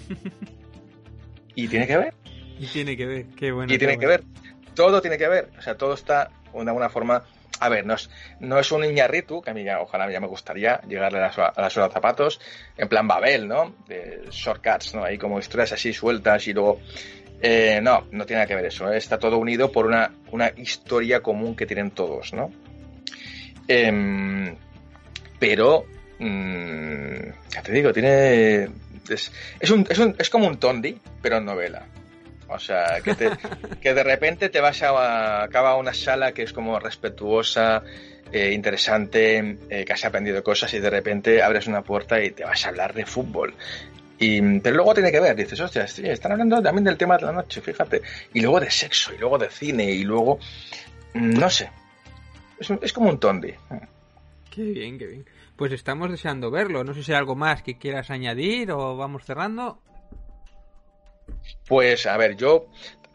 y 1.54 1.68
tiene 1.68 1.86
que 1.86 1.96
ver. 1.96 2.14
Y 2.58 2.66
tiene 2.66 2.96
que 2.96 3.06
ver, 3.06 3.26
qué 3.36 3.52
bueno. 3.52 3.72
Y 3.72 3.78
tiene 3.78 3.98
que 3.98 4.06
ver. 4.06 4.24
Todo 4.74 5.00
tiene 5.00 5.18
que 5.18 5.28
ver. 5.28 5.50
O 5.58 5.62
sea, 5.62 5.76
todo 5.76 5.94
está 5.94 6.30
de 6.52 6.60
alguna 6.60 6.88
forma 6.88 7.22
a 7.60 7.68
ver, 7.68 7.86
no 7.86 7.94
es, 7.94 8.10
no 8.40 8.58
es 8.58 8.70
un 8.72 8.84
Iñarritu, 8.84 9.40
que 9.40 9.50
a 9.50 9.54
mí 9.54 9.64
ya, 9.64 9.80
ojalá 9.80 10.10
ya 10.10 10.20
me 10.20 10.26
gustaría 10.26 10.80
llegarle 10.86 11.20
a, 11.20 11.28
a 11.28 11.60
las 11.60 11.76
horas 11.76 11.92
zapatos, 11.92 12.40
en 12.76 12.88
plan 12.88 13.08
Babel, 13.08 13.48
¿no? 13.48 13.74
De 13.86 14.24
shortcuts, 14.30 14.94
¿no? 14.94 15.04
Ahí 15.04 15.18
como 15.18 15.38
historias 15.38 15.72
así 15.72 15.92
sueltas 15.92 16.46
y 16.48 16.52
luego... 16.52 16.80
Eh, 17.38 17.80
no, 17.82 18.06
no 18.12 18.24
tiene 18.24 18.38
nada 18.40 18.46
que 18.46 18.54
ver 18.54 18.64
eso. 18.64 18.90
¿eh? 18.90 18.96
Está 18.96 19.18
todo 19.18 19.36
unido 19.36 19.70
por 19.70 19.84
una, 19.84 20.10
una 20.30 20.50
historia 20.56 21.20
común 21.20 21.54
que 21.54 21.66
tienen 21.66 21.90
todos, 21.90 22.32
¿no? 22.32 22.50
Em, 23.68 24.56
pero, 25.38 25.84
mm, 26.18 27.28
ya 27.50 27.62
te 27.62 27.72
digo, 27.72 27.92
tiene... 27.92 28.70
Es, 29.08 29.30
es, 29.60 29.70
un, 29.70 29.86
es, 29.88 29.98
un, 29.98 30.16
es 30.18 30.30
como 30.30 30.46
un 30.46 30.56
tondi, 30.56 30.98
pero 31.20 31.36
en 31.36 31.44
novela. 31.44 31.86
O 32.48 32.58
sea, 32.58 33.00
que, 33.02 33.14
que 33.80 33.94
de 33.94 34.02
repente 34.04 34.48
te 34.48 34.60
vas 34.60 34.82
a, 34.82 35.42
acaba 35.42 35.76
una 35.76 35.92
sala 35.92 36.32
que 36.32 36.42
es 36.42 36.52
como 36.52 36.78
respetuosa, 36.78 37.82
eh, 38.32 38.52
interesante, 38.52 39.58
eh, 39.70 39.84
que 39.84 39.92
has 39.92 40.04
aprendido 40.04 40.42
cosas 40.42 40.72
y 40.74 40.80
de 40.80 40.90
repente 40.90 41.42
abres 41.42 41.66
una 41.66 41.82
puerta 41.82 42.22
y 42.22 42.30
te 42.30 42.44
vas 42.44 42.64
a 42.64 42.68
hablar 42.68 42.92
de 42.94 43.06
fútbol. 43.06 43.54
Y, 44.18 44.60
pero 44.60 44.76
luego 44.76 44.94
tiene 44.94 45.12
que 45.12 45.20
ver, 45.20 45.36
dices, 45.36 45.60
hostia, 45.60 45.86
sí, 45.86 46.06
están 46.06 46.32
hablando 46.32 46.62
también 46.62 46.84
del 46.84 46.96
tema 46.96 47.18
de 47.18 47.26
la 47.26 47.32
noche, 47.32 47.60
fíjate. 47.60 48.02
Y 48.32 48.40
luego 48.40 48.60
de 48.60 48.70
sexo, 48.70 49.12
y 49.14 49.18
luego 49.18 49.38
de 49.38 49.50
cine, 49.50 49.90
y 49.90 50.04
luego, 50.04 50.38
mm, 51.14 51.34
no 51.38 51.50
sé. 51.50 51.70
Es, 52.58 52.70
es 52.80 52.92
como 52.92 53.10
un 53.10 53.20
tondi. 53.20 53.52
Qué 54.50 54.62
bien, 54.62 54.98
qué 54.98 55.06
bien. 55.06 55.26
Pues 55.54 55.72
estamos 55.72 56.10
deseando 56.10 56.50
verlo. 56.50 56.82
No 56.82 56.94
sé 56.94 57.02
si 57.02 57.12
hay 57.12 57.18
algo 57.18 57.36
más 57.36 57.62
que 57.62 57.78
quieras 57.78 58.10
añadir 58.10 58.72
o 58.72 58.96
vamos 58.96 59.24
cerrando. 59.24 59.80
Pues, 61.66 62.06
a 62.06 62.16
ver, 62.16 62.36
yo, 62.36 62.68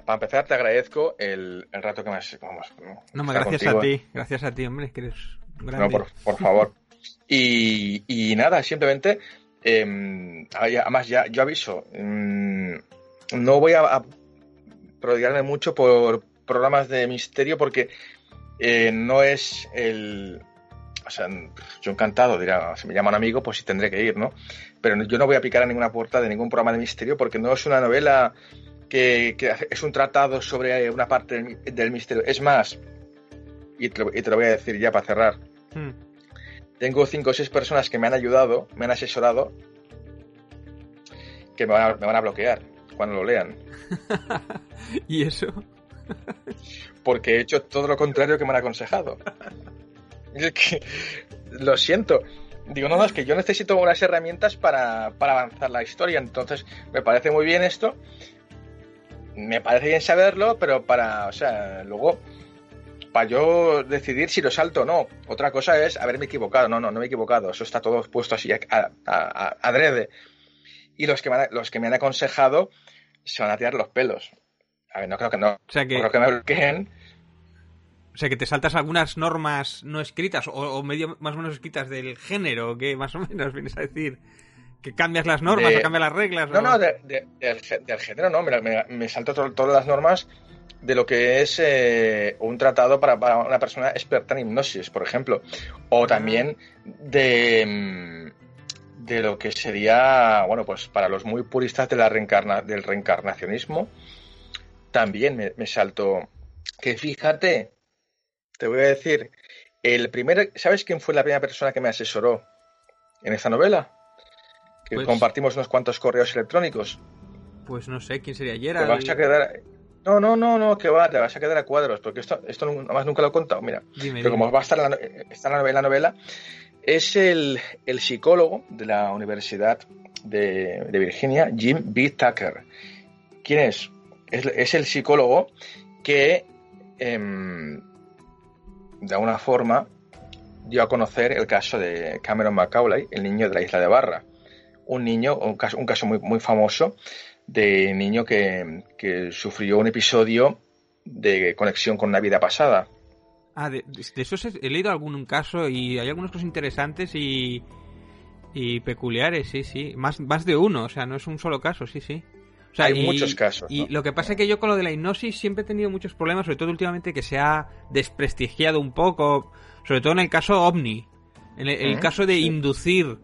para 0.05 0.15
empezar, 0.15 0.45
te 0.45 0.53
agradezco 0.53 1.15
el, 1.19 1.67
rato 1.71 2.03
que 2.03 2.09
me 2.09 2.17
has... 2.17 2.37
Vamos, 2.41 2.67
no, 3.13 3.25
gracias 3.25 3.67
a 3.67 3.79
ti, 3.79 4.05
gracias 4.13 4.43
a 4.43 4.53
ti, 4.53 4.65
hombre, 4.65 4.91
que 4.91 5.01
eres 5.01 5.15
grande. 5.59 5.97
No, 5.97 6.05
por, 6.23 6.37
favor. 6.37 6.73
y, 7.27 8.33
nada, 8.35 8.61
simplemente, 8.63 9.19
em, 9.63 10.47
además 10.53 11.07
ya 11.07 11.27
yo 11.27 11.41
aviso, 11.41 11.85
mm, 11.93 12.75
no 13.33 13.59
voy 13.59 13.73
a, 13.73 14.03
prodigarme 14.99 15.41
mucho 15.41 15.73
por 15.75 16.23
programas 16.45 16.87
de 16.87 17.07
misterio 17.07 17.57
porque 17.57 17.89
eh, 18.59 18.91
no 18.93 19.23
es 19.23 19.67
el... 19.73 20.41
O 21.05 21.09
sea, 21.09 21.27
yo 21.81 21.91
encantado, 21.91 22.37
dirá, 22.37 22.75
si 22.77 22.87
me 22.87 22.93
llama 22.93 23.09
un 23.09 23.15
amigo, 23.15 23.41
pues 23.41 23.57
sí 23.57 23.63
tendré 23.63 23.89
que 23.89 24.03
ir, 24.03 24.17
¿no? 24.17 24.31
pero 24.81 25.01
yo 25.03 25.17
no 25.17 25.27
voy 25.27 25.35
a 25.35 25.41
picar 25.41 25.63
a 25.63 25.65
ninguna 25.65 25.91
puerta 25.91 26.19
de 26.19 26.27
ningún 26.27 26.49
programa 26.49 26.73
de 26.73 26.79
misterio 26.79 27.15
porque 27.15 27.39
no 27.39 27.53
es 27.53 27.65
una 27.65 27.79
novela 27.79 28.33
que, 28.89 29.37
es 29.69 29.83
un 29.83 29.91
tratado 29.91 30.41
sobre 30.41 30.89
una 30.89 31.07
parte 31.07 31.57
del, 31.63 31.91
misterio. 31.91 32.23
Es 32.25 32.41
más, 32.41 32.77
y 33.79 33.89
te, 33.89 34.03
lo, 34.03 34.35
voy 34.35 34.45
a 34.45 34.49
decir 34.49 34.77
ya 34.79 34.91
para 34.91 35.05
cerrar, 35.05 35.37
hmm. 35.73 35.91
tengo 36.77 37.05
cinco 37.05 37.29
o 37.29 37.33
seis 37.33 37.49
personas 37.49 37.89
que 37.89 37.99
me 37.99 38.07
han 38.07 38.13
ayudado, 38.13 38.67
me 38.75 38.85
han 38.85 38.91
asesorado, 38.91 39.53
que 41.55 41.65
me 41.65 41.73
van 41.73 41.91
a, 41.91 41.95
me 41.95 42.05
van 42.07 42.15
a 42.15 42.21
bloquear 42.21 42.61
cuando 42.97 43.15
lo 43.15 43.23
lean. 43.23 43.55
¿Y 45.07 45.23
eso? 45.23 45.47
porque 47.03 47.37
he 47.37 47.41
hecho 47.41 47.61
todo 47.61 47.87
lo 47.87 47.95
contrario 47.95 48.37
que 48.37 48.43
me 48.43 48.51
han 48.51 48.57
aconsejado. 48.57 49.17
lo 51.51 51.77
siento, 51.77 52.21
digo, 52.67 52.89
no, 52.89 52.97
no, 52.97 53.05
es 53.05 53.13
que 53.13 53.25
yo 53.25 53.35
necesito 53.35 53.77
unas 53.77 54.01
herramientas 54.01 54.55
para, 54.55 55.07
avanzar 55.07 55.69
la 55.69 55.83
historia, 55.83 56.19
entonces 56.19 56.65
me 56.93 57.01
parece 57.01 57.31
muy 57.31 57.45
bien 57.45 57.63
esto, 57.63 57.95
me 59.35 59.61
parece 59.61 59.87
bien 59.87 60.01
saberlo, 60.01 60.57
pero 60.57 60.85
para, 60.85 61.27
o 61.27 61.31
sea, 61.31 61.83
luego, 61.83 62.19
para 63.11 63.27
yo 63.27 63.83
decidir 63.83 64.29
si 64.29 64.41
lo 64.41 64.51
salto 64.51 64.81
o 64.81 64.85
no. 64.85 65.07
Otra 65.27 65.51
cosa 65.51 65.83
es 65.83 65.97
haberme 65.97 66.25
equivocado, 66.25 66.67
no, 66.67 66.79
no, 66.79 66.91
no 66.91 66.99
me 66.99 67.05
he 67.05 67.07
equivocado, 67.07 67.51
eso 67.51 67.63
está 67.63 67.81
todo 67.81 68.01
puesto 68.09 68.35
así 68.35 68.51
a, 68.51 68.91
adrede. 69.61 70.09
Y 70.97 71.07
los 71.07 71.21
que, 71.21 71.29
me 71.29 71.35
han, 71.37 71.47
los 71.51 71.71
que 71.71 71.79
me 71.79 71.87
han 71.87 71.93
aconsejado 71.93 72.69
se 73.23 73.41
van 73.41 73.51
a 73.51 73.57
tirar 73.57 73.73
los 73.73 73.87
pelos. 73.89 74.31
A 74.93 74.99
ver, 74.99 75.09
no 75.09 75.17
creo 75.17 75.29
que 75.29 75.37
no. 75.37 75.53
O 75.53 75.71
sea 75.71 75.85
que... 75.85 75.97
Creo 75.97 76.11
que 76.11 76.19
me 76.19 76.27
bloqueen 76.27 76.89
o 78.13 78.17
sea, 78.17 78.29
que 78.29 78.35
te 78.35 78.45
saltas 78.45 78.75
algunas 78.75 79.17
normas 79.17 79.83
no 79.83 80.01
escritas 80.01 80.45
o, 80.47 80.83
medio 80.83 81.17
más 81.19 81.33
o 81.35 81.37
menos 81.37 81.53
escritas 81.53 81.89
del 81.89 82.17
género, 82.17 82.77
que 82.77 82.95
más 82.95 83.15
o 83.15 83.19
menos 83.19 83.53
vienes 83.53 83.77
a 83.77 83.81
decir. 83.81 84.19
Que 84.81 84.93
cambias 84.93 85.27
las 85.27 85.43
normas 85.43 85.73
o 85.75 85.81
cambias 85.81 86.01
las 86.01 86.13
reglas. 86.13 86.49
No, 86.49 86.59
no, 86.59 86.79
del, 86.79 87.99
género 87.99 88.29
no. 88.31 88.41
Me, 88.41 89.07
salto 89.07 89.51
todas 89.51 89.73
las 89.73 89.85
normas 89.85 90.27
de 90.81 90.95
lo 90.95 91.05
que 91.05 91.41
es 91.41 91.59
eh, 91.63 92.35
un 92.39 92.57
tratado 92.57 92.99
para, 92.99 93.15
una 93.37 93.59
persona 93.59 93.89
experta 93.89 94.33
en 94.33 94.47
hipnosis, 94.47 94.89
por 94.89 95.03
ejemplo. 95.03 95.43
O 95.89 96.07
también 96.07 96.57
de, 96.83 97.63
mm, 97.67 99.05
de 99.05 99.21
lo 99.21 99.37
que 99.37 99.51
sería, 99.51 100.43
bueno, 100.47 100.65
pues 100.65 100.87
para 100.87 101.09
los 101.09 101.25
muy 101.25 101.43
puristas 101.43 101.87
de 101.87 101.97
la 101.97 102.09
reencarna, 102.09 102.63
del 102.63 102.81
reencarnacionismo, 102.81 103.87
también 104.89 105.37
me, 105.37 105.53
me 105.57 105.67
salto. 105.67 106.27
Que 106.79 106.97
fíjate, 106.97 107.71
te 108.61 108.67
voy 108.67 108.77
a 108.77 108.83
decir, 108.83 109.31
el 109.81 110.11
primer, 110.11 110.51
¿sabes 110.53 110.83
quién 110.83 111.01
fue 111.01 111.15
la 111.15 111.23
primera 111.23 111.41
persona 111.41 111.71
que 111.71 111.81
me 111.81 111.89
asesoró 111.89 112.43
en 113.23 113.33
esta 113.33 113.49
novela? 113.49 113.91
Que 114.85 114.97
pues 114.97 115.07
compartimos 115.07 115.55
unos 115.55 115.67
cuantos 115.67 115.99
correos 115.99 116.35
electrónicos. 116.35 116.99
Pues 117.65 117.87
no 117.87 117.99
sé, 117.99 118.21
¿quién 118.21 118.35
sería 118.35 118.55
Gerald? 118.59 118.85
Te 118.85 118.93
vas 118.93 119.09
a 119.09 119.17
quedar... 119.17 119.61
No, 120.05 120.19
no, 120.19 120.35
no, 120.35 120.59
no, 120.59 120.77
que 120.77 120.89
va, 120.89 121.09
te 121.09 121.17
vas 121.17 121.35
a 121.35 121.39
quedar 121.39 121.57
a 121.57 121.65
cuadros, 121.65 122.01
porque 122.01 122.19
esto, 122.19 122.39
esto 122.47 122.71
más 122.71 123.03
nunca 123.03 123.23
lo 123.23 123.29
he 123.29 123.31
contado. 123.31 123.63
Mira, 123.63 123.81
pero 123.99 124.29
como 124.29 124.51
va 124.51 124.59
a 124.59 124.61
estar 124.61 124.77
en 124.77 124.91
la, 124.91 124.95
está 125.31 125.47
en 125.47 125.53
la 125.53 125.59
novela, 125.59 125.81
novela, 125.81 126.15
es 126.83 127.15
el, 127.15 127.59
psicólogo 127.97 128.63
de 128.69 128.85
la 128.85 129.11
Universidad 129.11 129.79
de, 130.23 130.85
Virginia, 130.91 131.51
Jim 131.57 131.79
B. 131.83 132.11
Tucker. 132.11 132.63
¿Quién 133.43 133.61
es? 133.61 133.89
Es, 134.29 134.75
el 134.75 134.85
psicólogo 134.85 135.47
que 136.03 136.45
em, 136.99 137.81
de 139.01 139.15
alguna 139.15 139.37
forma, 139.37 139.87
dio 140.67 140.83
a 140.83 140.87
conocer 140.87 141.33
el 141.33 141.47
caso 141.47 141.77
de 141.77 142.19
Cameron 142.23 142.53
Macaulay, 142.53 143.07
el 143.11 143.23
niño 143.23 143.49
de 143.49 143.55
la 143.55 143.61
isla 143.61 143.79
de 143.79 143.87
Barra. 143.87 144.23
Un 144.85 145.03
niño, 145.03 145.37
un 145.37 145.55
caso, 145.57 145.77
un 145.77 145.85
caso 145.85 146.05
muy, 146.05 146.19
muy 146.19 146.39
famoso 146.39 146.95
de 147.47 147.93
niño 147.93 148.23
que, 148.23 148.83
sufrió 149.31 149.79
un 149.79 149.87
episodio 149.87 150.59
de 151.03 151.55
conexión 151.55 151.97
con 151.97 152.09
una 152.09 152.19
vida 152.19 152.39
pasada. 152.39 152.87
Ah, 153.55 153.69
de, 153.69 153.83
eso 154.15 154.35
he 154.61 154.69
leído 154.69 154.91
algún 154.91 155.25
caso 155.25 155.67
y 155.67 155.99
hay 155.99 156.07
algunos 156.07 156.31
cosas 156.31 156.45
interesantes 156.45 157.15
y, 157.15 157.63
y 158.53 158.79
peculiares, 158.81 159.49
sí, 159.49 159.63
sí. 159.63 159.93
Más, 159.95 160.19
más 160.19 160.45
de 160.45 160.55
uno, 160.55 160.85
o 160.85 160.89
sea, 160.89 161.05
no 161.05 161.15
es 161.15 161.27
un 161.27 161.39
solo 161.39 161.59
caso, 161.59 161.87
sí, 161.87 161.99
sí. 161.99 162.23
Hay 162.77 163.05
muchos 163.05 163.35
casos. 163.35 163.69
Y 163.69 163.87
lo 163.87 164.03
que 164.03 164.13
pasa 164.13 164.33
es 164.33 164.37
que 164.37 164.47
yo 164.47 164.59
con 164.59 164.69
lo 164.69 164.75
de 164.75 164.83
la 164.83 164.91
hipnosis 164.91 165.37
siempre 165.37 165.63
he 165.63 165.65
tenido 165.65 165.89
muchos 165.89 166.13
problemas, 166.13 166.45
sobre 166.45 166.57
todo 166.57 166.69
últimamente 166.69 167.13
que 167.13 167.21
se 167.21 167.37
ha 167.37 167.69
desprestigiado 167.89 168.79
un 168.79 168.93
poco, 168.93 169.51
sobre 169.85 170.01
todo 170.01 170.13
en 170.13 170.19
el 170.19 170.29
caso 170.29 170.61
OVNI. 170.61 171.07
En 171.57 171.67
el, 171.67 171.99
caso 171.99 172.25
de 172.25 172.39
inducir 172.39 173.19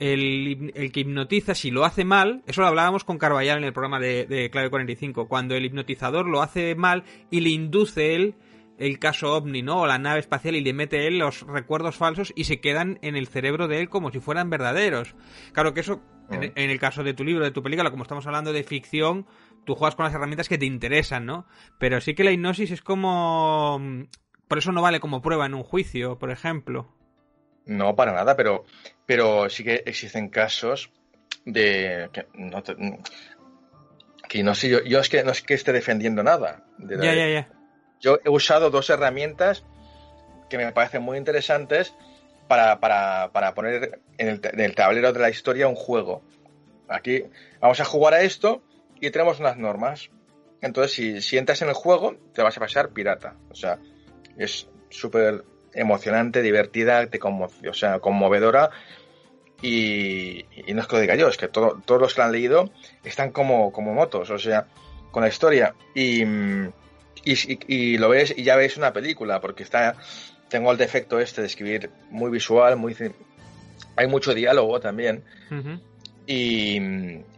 el, 0.00 0.90
que 0.92 1.00
hipnotiza, 1.00 1.54
si 1.54 1.70
lo 1.70 1.84
hace 1.84 2.04
mal, 2.04 2.42
eso 2.46 2.62
lo 2.62 2.66
hablábamos 2.66 3.04
con 3.04 3.16
Carballal 3.16 3.58
en 3.58 3.64
el 3.64 3.72
programa 3.72 4.00
de, 4.00 4.26
de 4.26 4.50
Clave 4.50 4.70
45, 4.70 5.28
cuando 5.28 5.54
el 5.54 5.64
hipnotizador 5.64 6.26
lo 6.26 6.42
hace 6.42 6.74
mal 6.74 7.04
y 7.30 7.40
le 7.40 7.50
induce 7.50 8.16
él 8.16 8.34
el 8.80 8.98
caso 8.98 9.34
ovni, 9.34 9.62
¿no? 9.62 9.82
O 9.82 9.86
la 9.86 9.98
nave 9.98 10.20
espacial 10.20 10.56
y 10.56 10.62
le 10.62 10.72
mete 10.72 11.06
él 11.06 11.18
los 11.18 11.42
recuerdos 11.42 11.96
falsos 11.96 12.32
y 12.34 12.44
se 12.44 12.60
quedan 12.60 12.98
en 13.02 13.14
el 13.14 13.28
cerebro 13.28 13.68
de 13.68 13.78
él 13.78 13.90
como 13.90 14.10
si 14.10 14.20
fueran 14.20 14.48
verdaderos. 14.48 15.14
Claro 15.52 15.74
que 15.74 15.80
eso, 15.80 16.00
en, 16.30 16.70
el 16.70 16.78
caso 16.78 17.02
de 17.02 17.14
tu 17.14 17.24
libro, 17.24 17.44
de 17.44 17.50
tu 17.50 17.62
película, 17.62 17.90
como 17.90 18.02
estamos 18.02 18.26
hablando 18.26 18.52
de 18.52 18.62
ficción, 18.62 19.26
tú 19.64 19.74
juegas 19.74 19.94
con 19.94 20.04
las 20.04 20.14
herramientas 20.14 20.48
que 20.48 20.58
te 20.58 20.66
interesan, 20.66 21.26
¿no? 21.26 21.46
Pero 21.78 22.00
sí 22.00 22.14
que 22.14 22.24
la 22.24 22.32
hipnosis 22.32 22.70
es 22.70 22.82
como... 22.82 23.80
Por 24.48 24.58
eso 24.58 24.72
no 24.72 24.82
vale 24.82 25.00
como 25.00 25.22
prueba 25.22 25.46
en 25.46 25.54
un 25.54 25.62
juicio, 25.62 26.18
por 26.18 26.30
ejemplo. 26.30 26.92
No, 27.66 27.94
para 27.94 28.12
nada, 28.12 28.36
pero, 28.36 28.64
pero 29.06 29.48
sí 29.48 29.64
que 29.64 29.82
existen 29.86 30.28
casos 30.28 30.90
de... 31.44 32.08
Que 32.12 32.26
no, 32.34 32.62
que 34.28 34.42
no 34.42 34.54
sé, 34.54 34.68
yo, 34.68 34.82
yo 34.84 35.00
es 35.00 35.08
que 35.08 35.24
no 35.24 35.32
es 35.32 35.42
que 35.42 35.54
esté 35.54 35.72
defendiendo 35.72 36.22
nada. 36.22 36.64
De 36.78 36.96
ya, 36.96 37.14
ya, 37.14 37.28
ya 37.28 37.60
yo 38.00 38.18
he 38.24 38.30
usado 38.30 38.70
dos 38.70 38.90
herramientas 38.90 39.64
que 40.48 40.58
me 40.58 40.72
parecen 40.72 41.02
muy 41.02 41.18
interesantes 41.18 41.94
para, 42.48 42.80
poner 43.54 44.00
en 44.20 44.60
el, 44.60 44.74
tablero 44.74 45.12
de 45.12 45.20
la 45.20 45.30
historia 45.30 45.66
un 45.66 45.74
juego. 45.74 46.22
Aquí 46.88 47.24
vamos 47.58 47.80
a 47.80 47.84
jugar 47.84 48.14
a 48.14 48.20
esto 48.20 48.62
y 49.00 49.10
tenemos 49.10 49.40
unas 49.40 49.56
normas. 49.56 50.10
Entonces, 50.60 50.92
si, 50.92 51.22
si 51.22 51.38
entras 51.38 51.62
en 51.62 51.68
el 51.68 51.74
juego, 51.74 52.16
te 52.34 52.42
vas 52.42 52.56
a 52.56 52.60
pasar 52.60 52.90
pirata. 52.90 53.36
O 53.48 53.54
sea, 53.54 53.78
es 54.36 54.68
súper 54.90 55.44
emocionante, 55.72 56.42
divertida, 56.42 57.06
te 57.06 57.18
o 57.22 57.72
sea, 57.72 57.98
conmovedora. 58.00 58.70
Y, 59.62 60.44
no 60.68 60.82
es 60.82 60.86
que 60.86 60.96
lo 60.96 61.00
diga 61.00 61.14
yo, 61.14 61.28
es 61.28 61.38
que 61.38 61.48
todos 61.48 62.00
los 62.00 62.14
que 62.14 62.20
la 62.20 62.26
han 62.26 62.32
leído 62.32 62.70
están 63.02 63.30
como, 63.30 63.72
como 63.72 63.94
motos, 63.94 64.28
o 64.28 64.38
sea, 64.38 64.66
con 65.12 65.22
la 65.22 65.30
historia. 65.30 65.74
Y, 65.94 66.24
y, 67.24 67.96
lo 67.96 68.10
ves 68.10 68.34
y 68.36 68.42
ya 68.42 68.56
ves 68.56 68.76
una 68.76 68.92
película, 68.92 69.40
porque 69.40 69.62
está 69.62 69.96
tengo 70.50 70.72
el 70.72 70.76
defecto 70.76 71.18
este 71.20 71.40
de 71.40 71.46
escribir 71.46 71.90
muy 72.10 72.30
visual, 72.30 72.76
muy 72.76 72.94
hay 74.00 74.06
mucho 74.06 74.34
diálogo 74.34 74.80
también. 74.80 75.22
y, 76.26 76.78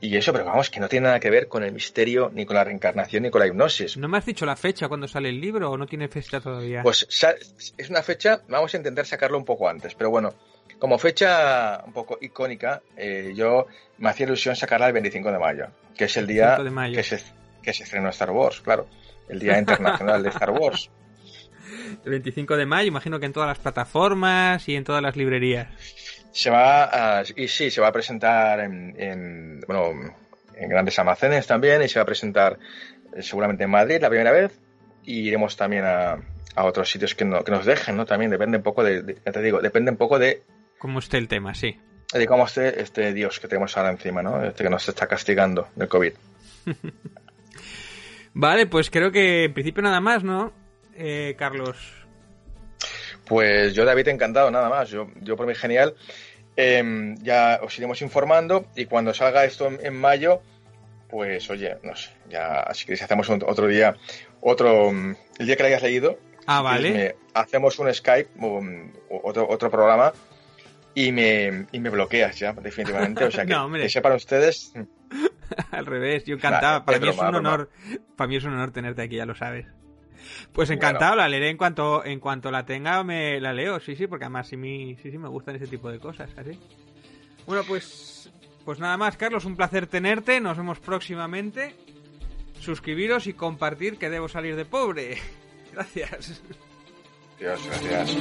y, 0.01 0.16
eso, 0.16 0.33
pero 0.33 0.44
vamos, 0.44 0.70
que 0.70 0.81
no 0.81 0.88
tiene 0.88 1.07
nada 1.07 1.20
que 1.20 1.31
ver 1.31 1.48
con 1.48 1.64
el 1.64 1.72
misterio, 1.72 2.31
ni 2.33 2.44
con 2.44 2.57
la 2.57 2.64
reencarnación, 2.64 3.25
ni 3.25 3.31
con 3.31 3.40
la 3.40 3.48
hipnosis. 3.48 3.96
¿No 3.96 4.09
me 4.09 4.18
has 4.18 4.27
dicho 4.27 4.46
la 4.46 4.57
fecha 4.57 4.88
cuando 4.88 5.09
sale 5.09 5.29
el 5.29 5.40
libro 5.40 5.70
o 5.70 5.77
no 5.77 5.87
tiene 5.87 6.09
fecha 6.09 6.40
todavía? 6.40 6.83
Pues 6.83 7.07
es 7.77 7.90
una 7.90 8.03
fecha, 8.03 8.42
vamos 8.48 8.72
a 8.75 8.77
intentar 8.77 9.07
sacarlo 9.07 9.38
un 9.38 9.44
poco 9.44 9.68
antes, 9.68 9.94
pero 9.94 10.11
bueno, 10.11 10.35
como 10.79 10.98
fecha 10.98 11.83
un 11.87 11.92
poco 11.92 12.18
icónica, 12.20 12.83
eh, 12.96 13.33
yo 13.35 13.66
me 13.98 14.11
hacía 14.11 14.27
ilusión 14.27 14.55
sacarla 14.55 14.87
el 14.88 14.92
25 14.92 15.33
de 15.33 15.38
mayo, 15.38 15.66
que 15.96 16.05
es 16.05 16.16
el 16.16 16.27
día 16.27 16.59
que 16.92 17.03
se, 17.03 17.22
que 17.62 17.72
se 17.72 17.85
estrenó 17.85 18.11
Star 18.11 18.31
Wars, 18.31 18.61
claro, 18.61 18.87
el 19.29 19.38
Día 19.38 19.59
Internacional 19.59 20.22
de 20.22 20.29
Star 20.29 20.51
Wars. 20.51 20.90
El 22.05 22.11
25 22.11 22.57
de 22.57 22.64
mayo, 22.64 22.88
imagino 22.88 23.20
que 23.20 23.27
en 23.27 23.33
todas 23.33 23.48
las 23.48 23.59
plataformas 23.59 24.68
y 24.68 24.77
en 24.77 24.85
todas 24.85 25.03
las 25.03 25.14
librerías. 25.14 25.68
Se 26.33 26.51
va 26.51 27.18
a, 27.18 27.23
y 27.37 27.47
sí, 27.49 27.71
se 27.71 27.81
va 27.81 27.88
a 27.88 27.92
presentar 27.92 28.61
en, 28.61 29.61
bueno, 29.66 29.92
en 30.55 30.68
grandes 30.68 30.99
almacenes 30.99 31.47
también 31.47 31.83
y 31.83 31.88
se 31.88 31.99
va 31.99 32.03
a 32.03 32.07
presentar 32.07 32.59
eh, 33.14 33.23
seguramente 33.23 33.64
en 33.64 33.71
Madrid 33.71 33.99
la 34.01 34.09
primera 34.09 34.33
vez 34.33 34.59
y 35.05 35.29
iremos 35.29 35.57
también 35.57 35.85
a, 35.85 36.18
a 36.55 36.64
otros 36.64 36.90
sitios 36.90 37.14
que, 37.14 37.25
no, 37.25 37.42
que 37.45 37.51
nos 37.51 37.64
dejen, 37.64 37.97
¿no? 37.97 38.07
También 38.07 38.31
depende 38.31 38.59
un 38.59 38.62
poco 38.62 38.85
de, 38.85 39.03
te 39.03 39.42
digo, 39.42 39.61
depende 39.61 39.90
un 39.90 39.97
poco 39.97 40.18
de... 40.18 40.42
Cómo 40.79 40.99
esté 40.99 41.18
el 41.18 41.29
tema, 41.29 41.55
sí. 41.55 41.79
De 42.12 42.27
cómo 42.27 42.45
esté 42.45 42.81
este 42.81 43.12
Dios 43.12 43.40
que 43.40 43.49
tenemos 43.49 43.77
ahora 43.77 43.90
encima, 43.90 44.23
¿no? 44.23 44.45
Este 44.45 44.64
que 44.64 44.71
nos 44.71 44.87
está 44.88 45.07
castigando, 45.07 45.68
el 45.79 45.88
COVID. 45.88 46.12
vale, 48.35 48.66
pues 48.66 48.90
creo 48.90 49.11
que 49.11 49.45
en 49.45 49.55
principio 49.55 49.83
nada 49.83 50.01
más, 50.01 50.23
¿no? 50.23 50.53
Eh, 50.95 51.35
Carlos? 51.38 52.02
Pues 53.33 53.73
yo, 53.73 53.87
David, 53.87 54.09
encantado, 54.09 54.51
nada 54.51 54.68
más. 54.68 54.90
Yo, 54.90 55.09
yo 55.23 55.38
por 55.38 55.47
mí, 55.47 55.55
genial. 55.55 55.95
Em, 56.55 57.16
ya 57.23 57.61
os 57.62 57.79
iremos 57.79 58.03
informando 58.03 58.66
y 58.77 58.85
cuando 58.85 59.14
salga 59.14 59.47
esto 59.47 59.71
en, 59.83 59.97
mayo, 59.97 60.42
pues 61.09 61.49
oye, 61.49 61.79
no 61.83 61.97
sé, 61.97 62.11
ya 62.29 62.68
si 62.75 62.85
queréis 62.85 63.01
hacemos 63.01 63.31
otro 63.31 63.68
día, 63.68 63.97
otro, 64.42 64.90
el 64.90 65.47
día 65.47 65.57
que 65.57 65.62
lo 65.62 65.66
hayas 65.66 65.83
leído. 65.83 66.18
Ah, 66.47 66.61
vale. 66.61 67.16
hacemos 67.33 67.79
un 67.79 67.95
Skype, 67.95 68.33
otro, 69.09 69.49
otro 69.49 69.71
programa 69.71 70.12
y 70.95 71.11
me, 71.11 71.68
y 71.73 71.81
me 71.81 71.88
bloqueas 71.88 72.38
ya, 72.38 72.53
definitivamente. 72.53 73.25
O 73.25 73.31
sea, 73.31 73.47
que, 73.47 73.81
que 73.81 73.88
sepan 73.88 74.12
ustedes. 74.12 74.75
Al 75.71 75.87
revés, 75.87 76.27
yo 76.27 76.35
encantaba. 76.35 76.85
para 76.85 76.99
mí 76.99 77.09
es 77.09 77.16
un 77.16 77.35
honor, 77.35 77.71
para 78.14 78.29
mí 78.29 78.37
es 78.37 78.45
un 78.45 78.53
honor 78.53 78.73
tenerte 78.73 79.01
aquí, 79.01 79.16
ya 79.16 79.25
lo 79.25 79.35
sabes. 79.35 79.64
Pues 80.53 80.71
encantado, 80.71 81.17
la 81.17 81.29
leeré 81.29 81.51
en 81.51 81.57
cuanto 81.57 82.05
en 82.05 82.21
cuanto 82.21 82.51
la 82.51 82.65
tenga, 82.65 83.03
me 83.05 83.41
la 83.41 83.53
leo, 83.53 83.81
sí, 83.81 83.97
sí, 83.97 84.07
porque 84.07 84.25
además 84.25 84.49
sí, 84.49 84.57
sí, 85.03 85.11
sí 85.11 85.19
me 85.19 85.29
gustan 85.29 85.57
ese 85.57 85.67
tipo 85.67 85.91
de 85.91 85.99
cosas, 85.99 86.31
así. 86.37 86.59
Bueno, 87.47 87.63
pues 87.67 88.31
pues 88.65 88.79
nada 88.79 88.97
más, 88.97 89.17
Carlos, 89.17 89.45
un 89.45 89.57
placer 89.57 89.87
tenerte, 89.87 90.41
nos 90.41 90.57
vemos 90.57 90.79
próximamente. 90.79 91.75
Suscribiros 92.61 93.27
y 93.27 93.33
compartir 93.33 93.99
que 93.99 94.09
debo 94.09 94.29
salir 94.29 94.55
de 94.55 94.65
pobre. 94.65 95.19
Gracias. 95.73 96.43
Dios, 97.39 97.61
gracias. 97.67 98.17